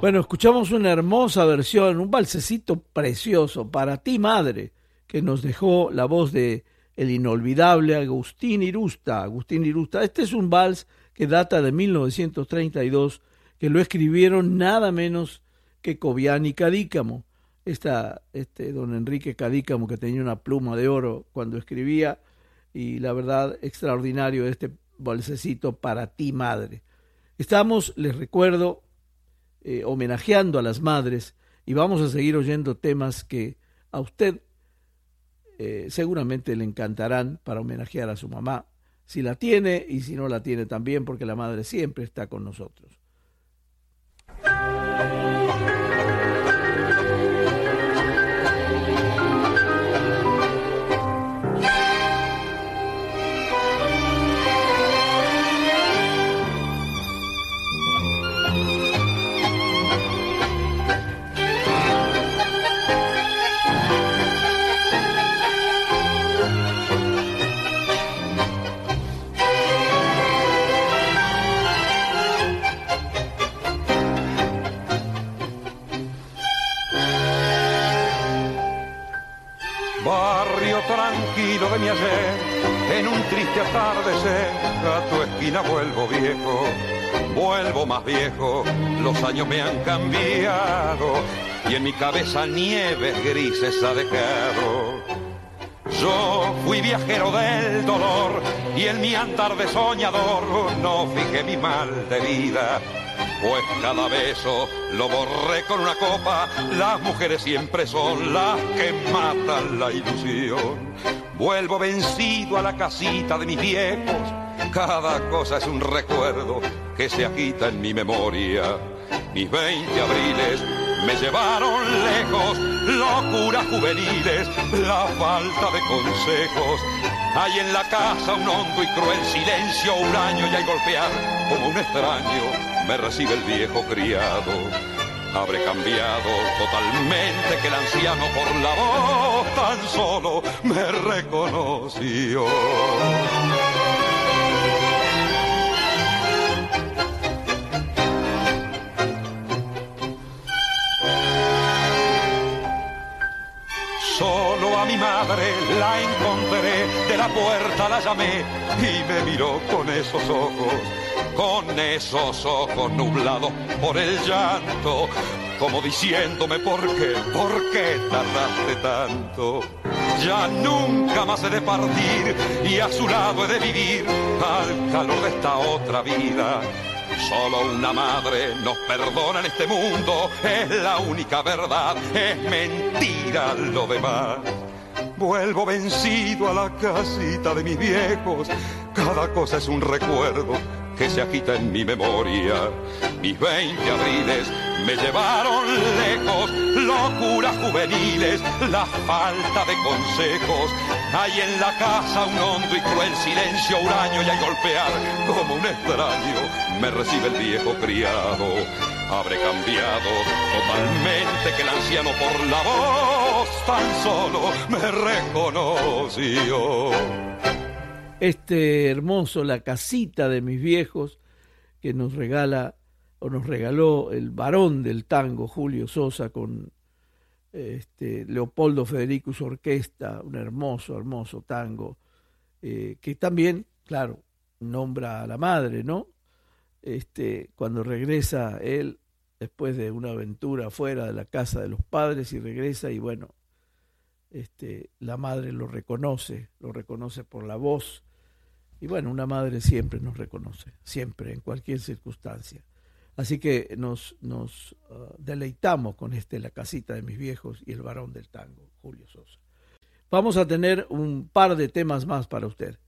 Bueno, 0.04 0.20
escuchamos 0.20 0.70
una 0.70 0.90
hermosa 0.90 1.46
versión, 1.46 1.98
un 1.98 2.10
balsecito 2.10 2.78
precioso 2.78 3.70
para 3.70 3.96
ti, 3.96 4.18
madre, 4.18 4.74
que 5.06 5.22
nos 5.22 5.40
dejó 5.40 5.90
la 5.90 6.04
voz 6.04 6.30
de 6.30 6.66
el 6.94 7.10
inolvidable 7.10 7.96
Agustín 7.96 8.62
Irusta. 8.62 9.22
Agustín 9.22 9.64
Irusta, 9.64 10.04
este 10.04 10.20
es 10.20 10.34
un 10.34 10.50
vals 10.50 10.86
que 11.14 11.26
data 11.26 11.62
de 11.62 11.72
1932, 11.72 13.22
que 13.58 13.70
lo 13.70 13.80
escribieron 13.80 14.58
nada 14.58 14.92
menos 14.92 15.40
que 15.80 15.98
Cobian 15.98 16.44
y 16.44 16.52
Cadícamo. 16.52 17.24
esta, 17.64 18.20
este 18.34 18.74
don 18.74 18.94
Enrique 18.94 19.34
Cadícamo 19.34 19.86
que 19.86 19.96
tenía 19.96 20.20
una 20.20 20.36
pluma 20.36 20.76
de 20.76 20.86
oro 20.86 21.24
cuando 21.32 21.56
escribía 21.56 22.18
y 22.74 22.98
la 22.98 23.14
verdad 23.14 23.56
extraordinario 23.62 24.46
este 24.46 24.70
bolsecito 24.98 25.76
para 25.76 26.08
ti 26.08 26.34
madre. 26.34 26.82
Estamos, 27.38 27.94
les 27.96 28.14
recuerdo, 28.14 28.82
eh, 29.64 29.82
homenajeando 29.84 30.58
a 30.58 30.62
las 30.62 30.80
madres 30.80 31.34
y 31.66 31.72
vamos 31.72 32.00
a 32.00 32.08
seguir 32.08 32.36
oyendo 32.36 32.76
temas 32.76 33.24
que 33.24 33.56
a 33.90 34.00
usted 34.00 34.42
eh, 35.58 35.86
seguramente 35.88 36.54
le 36.56 36.64
encantarán 36.64 37.40
para 37.42 37.60
homenajear 37.60 38.10
a 38.10 38.16
su 38.16 38.28
mamá, 38.28 38.66
si 39.04 39.22
la 39.22 39.36
tiene 39.36 39.84
y 39.88 40.00
si 40.00 40.16
no 40.16 40.28
la 40.28 40.42
tiene 40.42 40.66
también, 40.66 41.04
porque 41.04 41.26
la 41.26 41.36
madre 41.36 41.64
siempre 41.64 42.04
está 42.04 42.26
con 42.26 42.44
nosotros. 42.44 42.98
Ayer, 81.88 82.98
en 82.98 83.08
un 83.08 83.22
triste 83.24 83.60
atardecer, 83.60 84.50
a 84.86 85.08
tu 85.10 85.22
esquina 85.22 85.60
vuelvo 85.62 86.08
viejo, 86.08 86.64
vuelvo 87.34 87.86
más 87.86 88.04
viejo, 88.04 88.64
los 89.02 89.22
años 89.22 89.46
me 89.46 89.60
han 89.60 89.78
cambiado 89.84 91.14
y 91.68 91.74
en 91.74 91.82
mi 91.82 91.92
cabeza 91.92 92.46
nieves 92.46 93.24
grises 93.24 93.82
ha 93.82 93.94
dejado. 93.94 95.02
Yo 96.00 96.54
fui 96.64 96.80
viajero 96.80 97.30
del 97.30 97.86
dolor 97.86 98.42
y 98.76 98.84
en 98.84 99.00
mi 99.00 99.14
andar 99.14 99.56
de 99.56 99.68
soñador 99.68 100.72
no 100.82 101.06
fijé 101.14 101.44
mi 101.44 101.56
mal 101.56 102.08
de 102.08 102.20
vida 102.20 102.80
pues 103.44 103.62
cada 103.82 104.08
beso 104.08 104.68
lo 104.92 105.08
borré 105.08 105.64
con 105.68 105.80
una 105.80 105.94
copa. 105.96 106.48
Las 106.78 107.00
mujeres 107.02 107.42
siempre 107.42 107.86
son 107.86 108.32
las 108.32 108.58
que 108.76 108.92
matan 109.12 109.78
la 109.78 109.92
ilusión. 109.92 111.23
Vuelvo 111.44 111.78
vencido 111.78 112.56
a 112.56 112.62
la 112.62 112.74
casita 112.74 113.36
de 113.36 113.44
mis 113.44 113.60
viejos. 113.60 114.16
Cada 114.72 115.28
cosa 115.28 115.58
es 115.58 115.66
un 115.66 115.78
recuerdo 115.78 116.62
que 116.96 117.06
se 117.10 117.26
agita 117.26 117.68
en 117.68 117.82
mi 117.82 117.92
memoria. 117.92 118.78
Mis 119.34 119.50
20 119.50 120.00
abriles 120.00 120.64
me 121.04 121.14
llevaron 121.16 121.82
lejos, 122.02 122.58
locuras 122.86 123.66
juveniles, 123.66 124.48
la 124.88 125.04
falta 125.18 125.70
de 125.70 125.80
consejos. 125.80 126.80
Hay 127.36 127.58
en 127.58 127.74
la 127.74 127.82
casa 127.90 128.32
un 128.32 128.48
hondo 128.48 128.82
y 128.82 128.86
cruel 128.98 129.22
silencio, 129.26 129.96
un 129.96 130.16
año 130.16 130.46
y 130.46 130.56
hay 130.56 130.64
golpear 130.64 131.10
como 131.50 131.68
un 131.68 131.76
extraño 131.76 132.74
me 132.86 132.96
recibe 132.98 133.34
el 133.34 133.42
viejo 133.42 133.82
criado. 133.84 134.93
Habré 135.34 135.64
cambiado 135.64 136.30
totalmente 136.58 137.58
que 137.60 137.68
el 137.68 137.74
anciano 137.74 138.24
por 138.34 138.54
la 138.60 138.74
voz 138.74 139.54
tan 139.54 139.88
solo 139.88 140.42
me 140.62 140.92
reconoció. 140.92 142.46
A 154.84 154.86
mi 154.86 154.96
madre 154.98 155.44
la 155.80 156.00
encontré, 156.00 156.86
de 157.08 157.16
la 157.16 157.28
puerta 157.28 157.88
la 157.88 158.00
llamé 158.00 158.44
y 158.78 159.02
me 159.08 159.30
miró 159.30 159.60
con 159.70 159.88
esos 159.88 160.22
ojos 160.28 160.74
con 161.34 161.78
esos 161.78 162.44
ojos 162.44 162.92
nublados 162.92 163.50
por 163.80 163.96
el 163.98 164.18
llanto, 164.24 165.08
como 165.58 165.80
diciéndome 165.80 166.58
por 166.60 166.80
qué, 166.80 167.14
por 167.32 167.70
qué 167.72 167.98
tardaste 168.10 168.76
tanto. 168.82 169.60
Ya 170.24 170.46
nunca 170.48 171.24
más 171.24 171.42
he 171.42 171.50
de 171.50 171.60
partir 171.60 172.36
y 172.64 172.78
a 172.78 172.88
su 172.88 173.08
lado 173.08 173.44
he 173.44 173.48
de 173.48 173.58
vivir 173.58 174.06
al 174.06 174.92
calor 174.92 175.20
de 175.22 175.28
esta 175.28 175.56
otra 175.56 176.02
vida. 176.02 176.60
Solo 177.28 177.72
una 177.74 177.92
madre 177.92 178.54
nos 178.62 178.76
perdona 178.78 179.40
en 179.40 179.46
este 179.46 179.66
mundo, 179.66 180.30
es 180.42 180.70
la 180.70 180.98
única 180.98 181.42
verdad, 181.42 181.96
es 182.14 182.38
mentira 182.50 183.54
lo 183.54 183.86
demás. 183.86 184.38
Vuelvo 185.16 185.64
vencido 185.64 186.48
a 186.48 186.54
la 186.54 186.70
casita 186.76 187.54
de 187.54 187.62
mis 187.62 187.78
viejos, 187.78 188.48
cada 188.94 189.32
cosa 189.32 189.58
es 189.58 189.68
un 189.68 189.80
recuerdo 189.80 190.54
que 190.98 191.08
se 191.08 191.22
agita 191.22 191.54
en 191.54 191.70
mi 191.70 191.84
memoria. 191.84 192.70
Mis 193.22 193.38
veinte 193.38 193.90
abriles 193.90 194.48
me 194.84 194.96
llevaron 194.96 195.66
lejos, 195.66 196.50
locuras 196.50 197.56
juveniles, 197.58 198.40
la 198.70 198.84
falta 199.06 199.64
de 199.64 199.74
consejos. 199.84 200.70
Hay 201.16 201.40
en 201.40 201.60
la 201.60 201.78
casa 201.78 202.26
un 202.26 202.38
hondo 202.38 202.76
y 202.76 202.80
cruel 202.80 203.14
silencio 203.16 203.78
huraño 203.82 204.20
y 204.20 204.30
al 204.30 204.40
golpear 204.40 204.92
como 205.28 205.54
un 205.54 205.64
extraño 205.64 206.80
me 206.80 206.90
recibe 206.90 207.28
el 207.28 207.34
viejo 207.34 207.74
criado. 207.74 208.93
Habré 209.10 209.36
cambiado 209.36 210.10
totalmente 210.52 211.56
que 211.56 211.62
el 211.62 211.68
anciano 211.68 212.10
por 212.18 212.46
la 212.46 212.62
voz 212.62 213.48
tan 213.66 213.94
solo 214.02 214.50
me 214.70 214.90
reconoció 214.90 216.90
este 218.20 218.88
hermoso 218.88 219.44
La 219.44 219.60
casita 219.60 220.28
de 220.28 220.40
mis 220.40 220.60
viejos 220.60 221.18
que 221.80 221.92
nos 221.92 222.14
regala 222.14 222.76
o 223.18 223.28
nos 223.28 223.46
regaló 223.46 224.12
el 224.12 224.30
varón 224.30 224.82
del 224.82 225.04
tango 225.04 225.48
Julio 225.48 225.86
Sosa 225.86 226.30
con 226.30 226.72
este, 227.52 228.24
Leopoldo 228.24 228.84
Federico 228.84 229.32
su 229.32 229.44
orquesta, 229.44 230.20
un 230.22 230.36
hermoso, 230.36 230.96
hermoso 230.96 231.44
tango, 231.46 231.98
eh, 232.62 232.96
que 233.00 233.14
también, 233.14 233.66
claro, 233.84 234.20
nombra 234.60 235.22
a 235.22 235.26
la 235.26 235.38
madre, 235.38 235.84
¿no? 235.84 236.08
Este, 236.84 237.48
cuando 237.56 237.82
regresa 237.82 238.58
él 238.58 239.00
después 239.40 239.74
de 239.74 239.90
una 239.90 240.10
aventura 240.10 240.68
fuera 240.68 241.06
de 241.06 241.14
la 241.14 241.24
casa 241.24 241.62
de 241.62 241.68
los 241.68 241.82
padres 241.82 242.34
y 242.34 242.38
regresa 242.38 242.90
y 242.90 242.98
bueno, 242.98 243.34
este, 244.30 244.90
la 244.98 245.16
madre 245.16 245.50
lo 245.52 245.66
reconoce, 245.66 246.50
lo 246.60 246.72
reconoce 246.72 247.24
por 247.24 247.44
la 247.44 247.56
voz 247.56 248.04
y 248.82 248.86
bueno, 248.86 249.10
una 249.10 249.24
madre 249.24 249.62
siempre 249.62 249.98
nos 249.98 250.18
reconoce, 250.18 250.74
siempre, 250.82 251.32
en 251.32 251.40
cualquier 251.40 251.80
circunstancia. 251.80 252.62
Así 253.16 253.38
que 253.38 253.74
nos, 253.78 254.12
uh, 254.20 255.14
deleitamos 255.16 255.94
con 255.94 256.12
este 256.12 256.38
La 256.38 256.50
casita 256.50 256.92
de 256.92 257.00
mis 257.00 257.16
viejos 257.16 257.62
y 257.64 257.72
el 257.72 257.80
varón 257.80 258.12
del 258.12 258.28
tango, 258.28 258.68
Julio 258.82 259.06
Sosa. 259.08 259.40
Vamos 260.10 260.36
a 260.36 260.46
tener 260.46 260.86
un 260.90 261.30
par 261.32 261.56
de 261.56 261.68
temas 261.70 262.04
más 262.04 262.26
para 262.26 262.46
usted. 262.46 262.78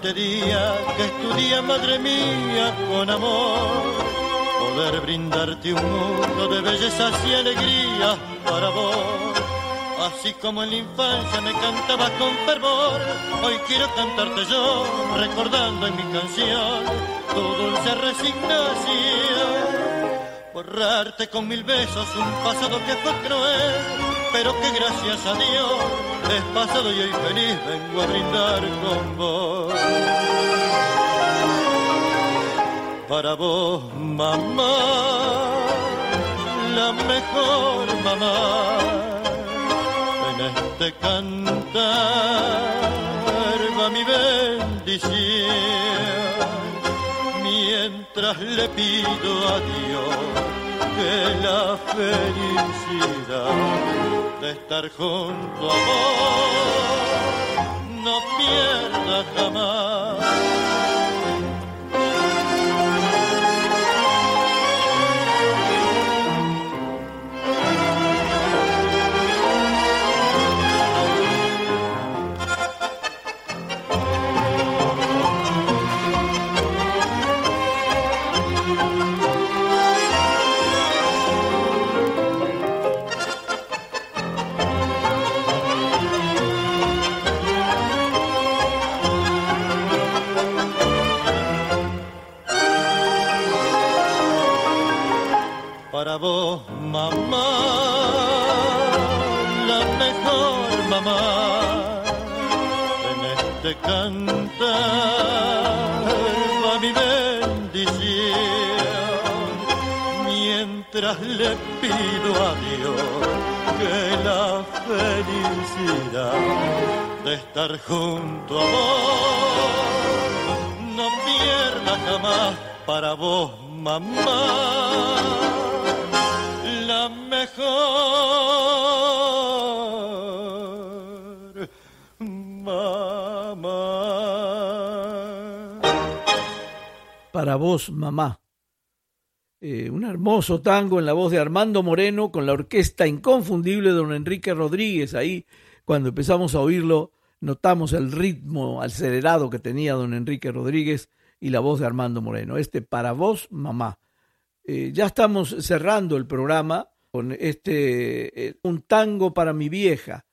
Este 0.00 0.14
día, 0.14 0.76
que 0.96 1.04
es 1.06 1.22
tu 1.22 1.34
día, 1.34 1.60
madre 1.60 1.98
mía, 1.98 2.72
con 2.88 3.10
amor. 3.10 3.68
Poder 4.60 5.00
brindarte 5.00 5.72
un 5.72 5.82
mundo 5.82 6.48
de 6.54 6.60
bellezas 6.60 7.12
y 7.26 7.34
alegrías 7.34 8.16
para 8.44 8.68
vos. 8.68 8.94
Así 10.06 10.32
como 10.34 10.62
en 10.62 10.70
la 10.70 10.76
infancia 10.76 11.40
me 11.40 11.52
cantabas 11.52 12.10
con 12.12 12.30
fervor, 12.46 13.00
hoy 13.42 13.54
quiero 13.66 13.92
cantarte 13.96 14.44
yo, 14.44 14.84
recordando 15.16 15.88
en 15.88 15.96
mi 15.96 16.02
canción 16.16 16.84
tu 17.34 17.40
dulce 17.40 17.94
resignación. 17.96 19.48
Borrarte 20.54 21.26
con 21.28 21.48
mil 21.48 21.64
besos 21.64 22.06
un 22.14 22.30
pasado 22.44 22.78
que 22.86 22.94
fue 23.02 23.12
cruel, 23.26 23.74
pero 24.32 24.52
que 24.60 24.70
gracias 24.70 25.26
a 25.26 25.34
Dios 25.34 26.17
es 26.30 26.42
pasado 26.54 26.92
y 26.92 27.00
hoy 27.00 27.12
feliz 27.26 27.56
vengo 27.66 28.02
a 28.02 28.06
brindar 28.06 28.62
con 28.82 29.16
vos. 29.16 29.72
Para 33.08 33.34
vos, 33.34 33.82
mamá, 33.94 34.76
la 36.76 36.92
mejor 36.92 37.86
mamá, 38.04 38.78
en 40.30 40.40
este 40.46 40.92
cantar 41.00 42.38
va 43.78 43.88
mi 43.90 44.04
bendición, 44.04 45.10
mientras 47.42 48.38
le 48.40 48.68
pido 48.70 49.48
a 49.48 49.60
Dios 49.70 50.14
que 50.96 51.12
la 51.46 51.76
felicidad 51.94 53.48
de 54.40 54.52
estar 54.52 54.88
junto 54.90 55.70
a 55.70 55.74
vos 55.86 56.58
no 58.04 58.20
pierda 58.38 59.24
jamás. 59.34 60.27
Vos, 96.18 96.60
mamá, 96.82 97.48
la 99.66 99.80
mejor 100.02 100.66
mamá. 100.90 102.02
En 103.10 103.18
este 103.36 103.70
cantar 103.80 104.58
va 106.64 106.72
mi 106.80 106.92
bendición, 106.92 108.08
mientras 110.24 111.20
le 111.20 111.50
pido 111.80 112.30
a 112.48 112.54
Dios 112.66 113.02
que 113.78 113.96
la 114.24 114.44
felicidad 114.88 116.38
de 117.24 117.32
estar 117.34 117.70
junto 117.86 118.60
a 118.60 118.64
vos 118.64 119.78
no 120.96 121.06
pierda 121.26 121.92
jamás 122.06 122.52
para 122.86 123.10
vos, 123.14 123.52
mamá 123.70 125.67
mejor 127.56 128.88
mamá. 132.18 133.68
Para 137.32 137.56
vos, 137.56 137.90
mamá. 137.90 138.40
Eh, 139.60 139.90
un 139.90 140.04
hermoso 140.04 140.60
tango 140.60 141.00
en 141.00 141.06
la 141.06 141.12
voz 141.14 141.32
de 141.32 141.38
Armando 141.38 141.82
Moreno 141.82 142.30
con 142.30 142.46
la 142.46 142.52
orquesta 142.52 143.08
inconfundible 143.08 143.90
de 143.90 143.96
don 143.96 144.12
Enrique 144.12 144.54
Rodríguez. 144.54 145.14
Ahí, 145.14 145.46
cuando 145.84 146.10
empezamos 146.10 146.54
a 146.54 146.60
oírlo, 146.60 147.10
notamos 147.40 147.92
el 147.92 148.12
ritmo 148.12 148.82
acelerado 148.82 149.50
que 149.50 149.58
tenía 149.58 149.94
don 149.94 150.14
Enrique 150.14 150.52
Rodríguez 150.52 151.10
y 151.40 151.50
la 151.50 151.58
voz 151.60 151.80
de 151.80 151.86
Armando 151.86 152.22
Moreno. 152.22 152.56
Este 152.56 152.82
Para 152.82 153.12
vos, 153.12 153.48
mamá. 153.50 153.98
Eh, 154.64 154.92
ya 154.92 155.06
estamos 155.06 155.56
cerrando 155.60 156.16
el 156.16 156.26
programa 156.26 156.88
con 157.10 157.32
este 157.32 158.48
eh, 158.48 158.58
un 158.62 158.82
tango 158.82 159.32
para 159.34 159.52
mi 159.52 159.68
vieja, 159.68 160.26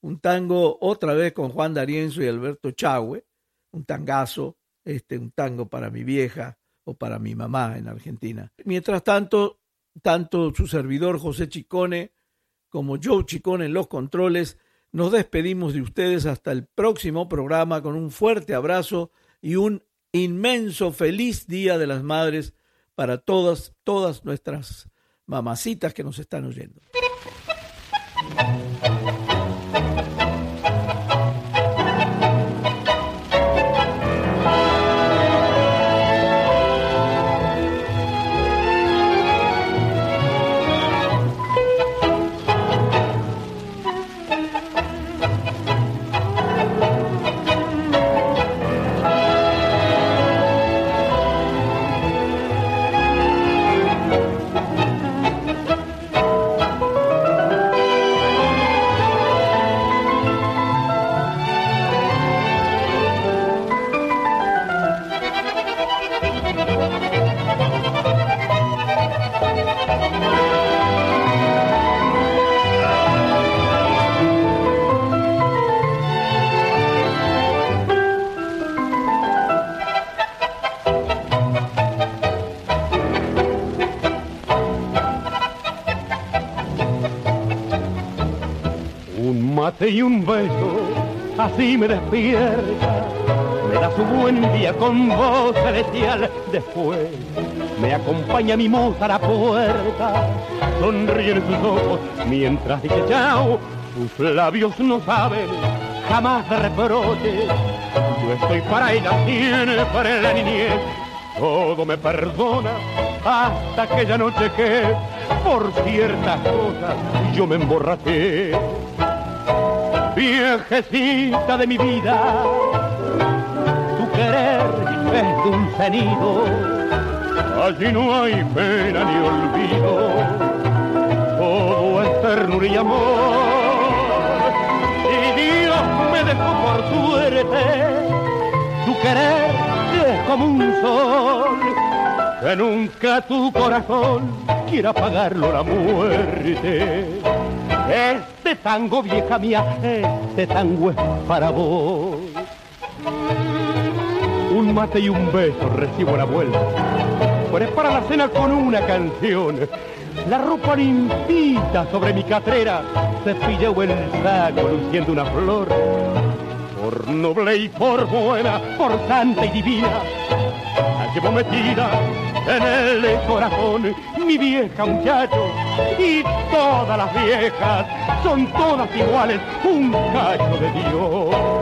un 0.00 0.20
tango 0.20 0.78
otra 0.80 1.14
vez 1.14 1.32
con 1.32 1.50
Juan 1.50 1.74
D'Arienzo 1.74 2.22
y 2.22 2.28
Alberto 2.28 2.70
Chagüe, 2.70 3.24
un 3.72 3.84
tangazo, 3.84 4.58
este 4.84 5.18
un 5.18 5.30
tango 5.30 5.68
para 5.68 5.90
mi 5.90 6.04
vieja 6.04 6.58
o 6.84 6.94
para 6.94 7.18
mi 7.18 7.34
mamá 7.34 7.78
en 7.78 7.88
Argentina. 7.88 8.52
Mientras 8.64 9.04
tanto, 9.04 9.60
tanto 10.02 10.52
su 10.54 10.66
servidor 10.66 11.18
José 11.18 11.48
Chicone 11.48 12.12
como 12.68 12.96
Joe 13.02 13.24
Chicone 13.24 13.66
en 13.66 13.74
los 13.74 13.86
controles, 13.86 14.58
nos 14.90 15.12
despedimos 15.12 15.74
de 15.74 15.82
ustedes 15.82 16.26
hasta 16.26 16.52
el 16.52 16.66
próximo 16.66 17.28
programa 17.28 17.82
con 17.82 17.94
un 17.94 18.10
fuerte 18.10 18.54
abrazo 18.54 19.10
y 19.40 19.56
un 19.56 19.84
inmenso 20.12 20.92
feliz 20.92 21.46
Día 21.46 21.78
de 21.78 21.86
las 21.86 22.02
Madres 22.02 22.54
para 22.94 23.18
todas, 23.18 23.74
todas 23.84 24.24
nuestras 24.24 24.91
mamacitas 25.26 25.94
que 25.94 26.04
nos 26.04 26.18
están 26.18 26.44
oyendo. 26.44 26.80
Un 89.24 89.54
mate 89.54 89.88
y 89.88 90.02
un 90.02 90.26
beso, 90.26 90.80
así 91.38 91.78
me 91.78 91.86
despierta. 91.86 93.06
Me 93.68 93.74
da 93.78 93.88
su 93.94 94.02
buen 94.02 94.52
día 94.52 94.72
con 94.72 95.08
voz 95.10 95.54
celestial. 95.54 96.28
Después 96.50 96.98
me 97.80 97.94
acompaña 97.94 98.56
mi 98.56 98.68
moza 98.68 99.04
a 99.04 99.08
la 99.08 99.20
puerta. 99.20 100.28
Sonríen 100.80 101.40
sus 101.46 101.56
ojos 101.56 102.00
mientras 102.28 102.82
dice 102.82 103.00
chao. 103.08 103.60
Sus 104.16 104.18
labios 104.18 104.76
no 104.80 104.98
saben 105.02 105.46
jamás 106.08 106.50
de 106.50 106.56
reproche. 106.56 107.46
Yo 108.24 108.32
estoy 108.32 108.60
para 108.62 108.92
ella 108.92 109.24
siempre 109.24 110.16
en 110.16 110.22
la 110.24 110.32
niñez. 110.32 110.72
Todo 111.38 111.86
me 111.86 111.96
perdona 111.96 112.72
hasta 113.24 113.82
aquella 113.82 114.18
noche 114.18 114.50
que 114.56 114.82
por 115.44 115.72
ciertas 115.84 116.40
cosas 116.40 116.96
yo 117.34 117.46
me 117.46 117.54
emborraché. 117.54 118.52
Viejecita 120.22 121.56
de 121.58 121.66
mi 121.66 121.76
vida, 121.76 122.44
tu 123.98 124.04
querer 124.12 124.62
es 125.20 125.44
dulce 125.44 125.90
nido. 125.90 126.44
Allí 127.60 127.90
no 127.90 128.22
hay 128.22 128.44
pena 128.54 129.02
ni 129.02 129.16
olvido, 129.32 129.94
todo 131.38 132.02
es 132.04 132.22
ternura 132.22 132.66
y 132.68 132.76
amor. 132.76 133.34
Y 135.10 135.18
Dios 135.40 135.82
me 136.12 136.20
dejó 136.22 136.50
por 136.62 136.78
suerte 136.94 137.62
tu 138.86 138.92
querer 139.00 139.50
es 140.06 140.20
como 140.28 140.44
un 140.44 140.72
sol, 140.80 141.58
que 142.42 142.54
nunca 142.54 143.20
tu 143.22 143.52
corazón 143.52 144.30
quiera 144.70 144.92
pagarlo 144.92 145.52
la 145.52 145.64
muerte. 145.64 147.08
Este 148.52 148.64
tango, 148.64 149.02
vieja 149.02 149.38
mía, 149.38 149.64
este 150.28 150.46
tango 150.46 150.90
es 150.90 150.96
para 151.26 151.48
vos. 151.48 152.18
Un 154.54 154.74
mate 154.74 155.00
y 155.00 155.08
un 155.08 155.32
beso 155.32 155.70
recibo 155.74 156.18
la 156.18 156.24
vuelta. 156.24 156.60
Pues 157.50 157.66
para 157.70 157.92
la 157.92 158.02
cena 158.02 158.28
con 158.28 158.52
una 158.52 158.82
canción. 158.82 159.58
La 160.28 160.36
ropa 160.36 160.76
limpita 160.76 161.90
sobre 161.90 162.12
mi 162.12 162.24
catrera 162.24 162.82
se 163.24 163.34
pilló 163.36 163.82
el 163.82 163.88
saco 164.22 164.68
luciendo 164.68 165.12
una 165.12 165.24
flor. 165.24 165.68
Por 166.82 167.08
noble 167.08 167.56
y 167.56 167.68
por 167.70 168.04
buena, 168.04 168.60
por 168.76 168.92
santa 169.08 169.46
y 169.46 169.48
divina, 169.48 170.02
la 170.76 171.14
llevo 171.14 171.32
metida 171.32 171.90
en 172.46 172.62
el 172.62 173.20
corazón, 173.26 173.94
mi 174.24 174.38
vieja 174.38 174.84
muchacho. 174.84 175.50
Y 175.98 176.22
todas 176.50 176.98
las 176.98 177.24
viejas 177.24 177.86
son 178.22 178.46
todas 178.52 178.88
iguales, 178.96 179.40
un 179.64 179.92
cacho 179.92 180.58
de 180.58 180.72
Dios. 180.72 181.61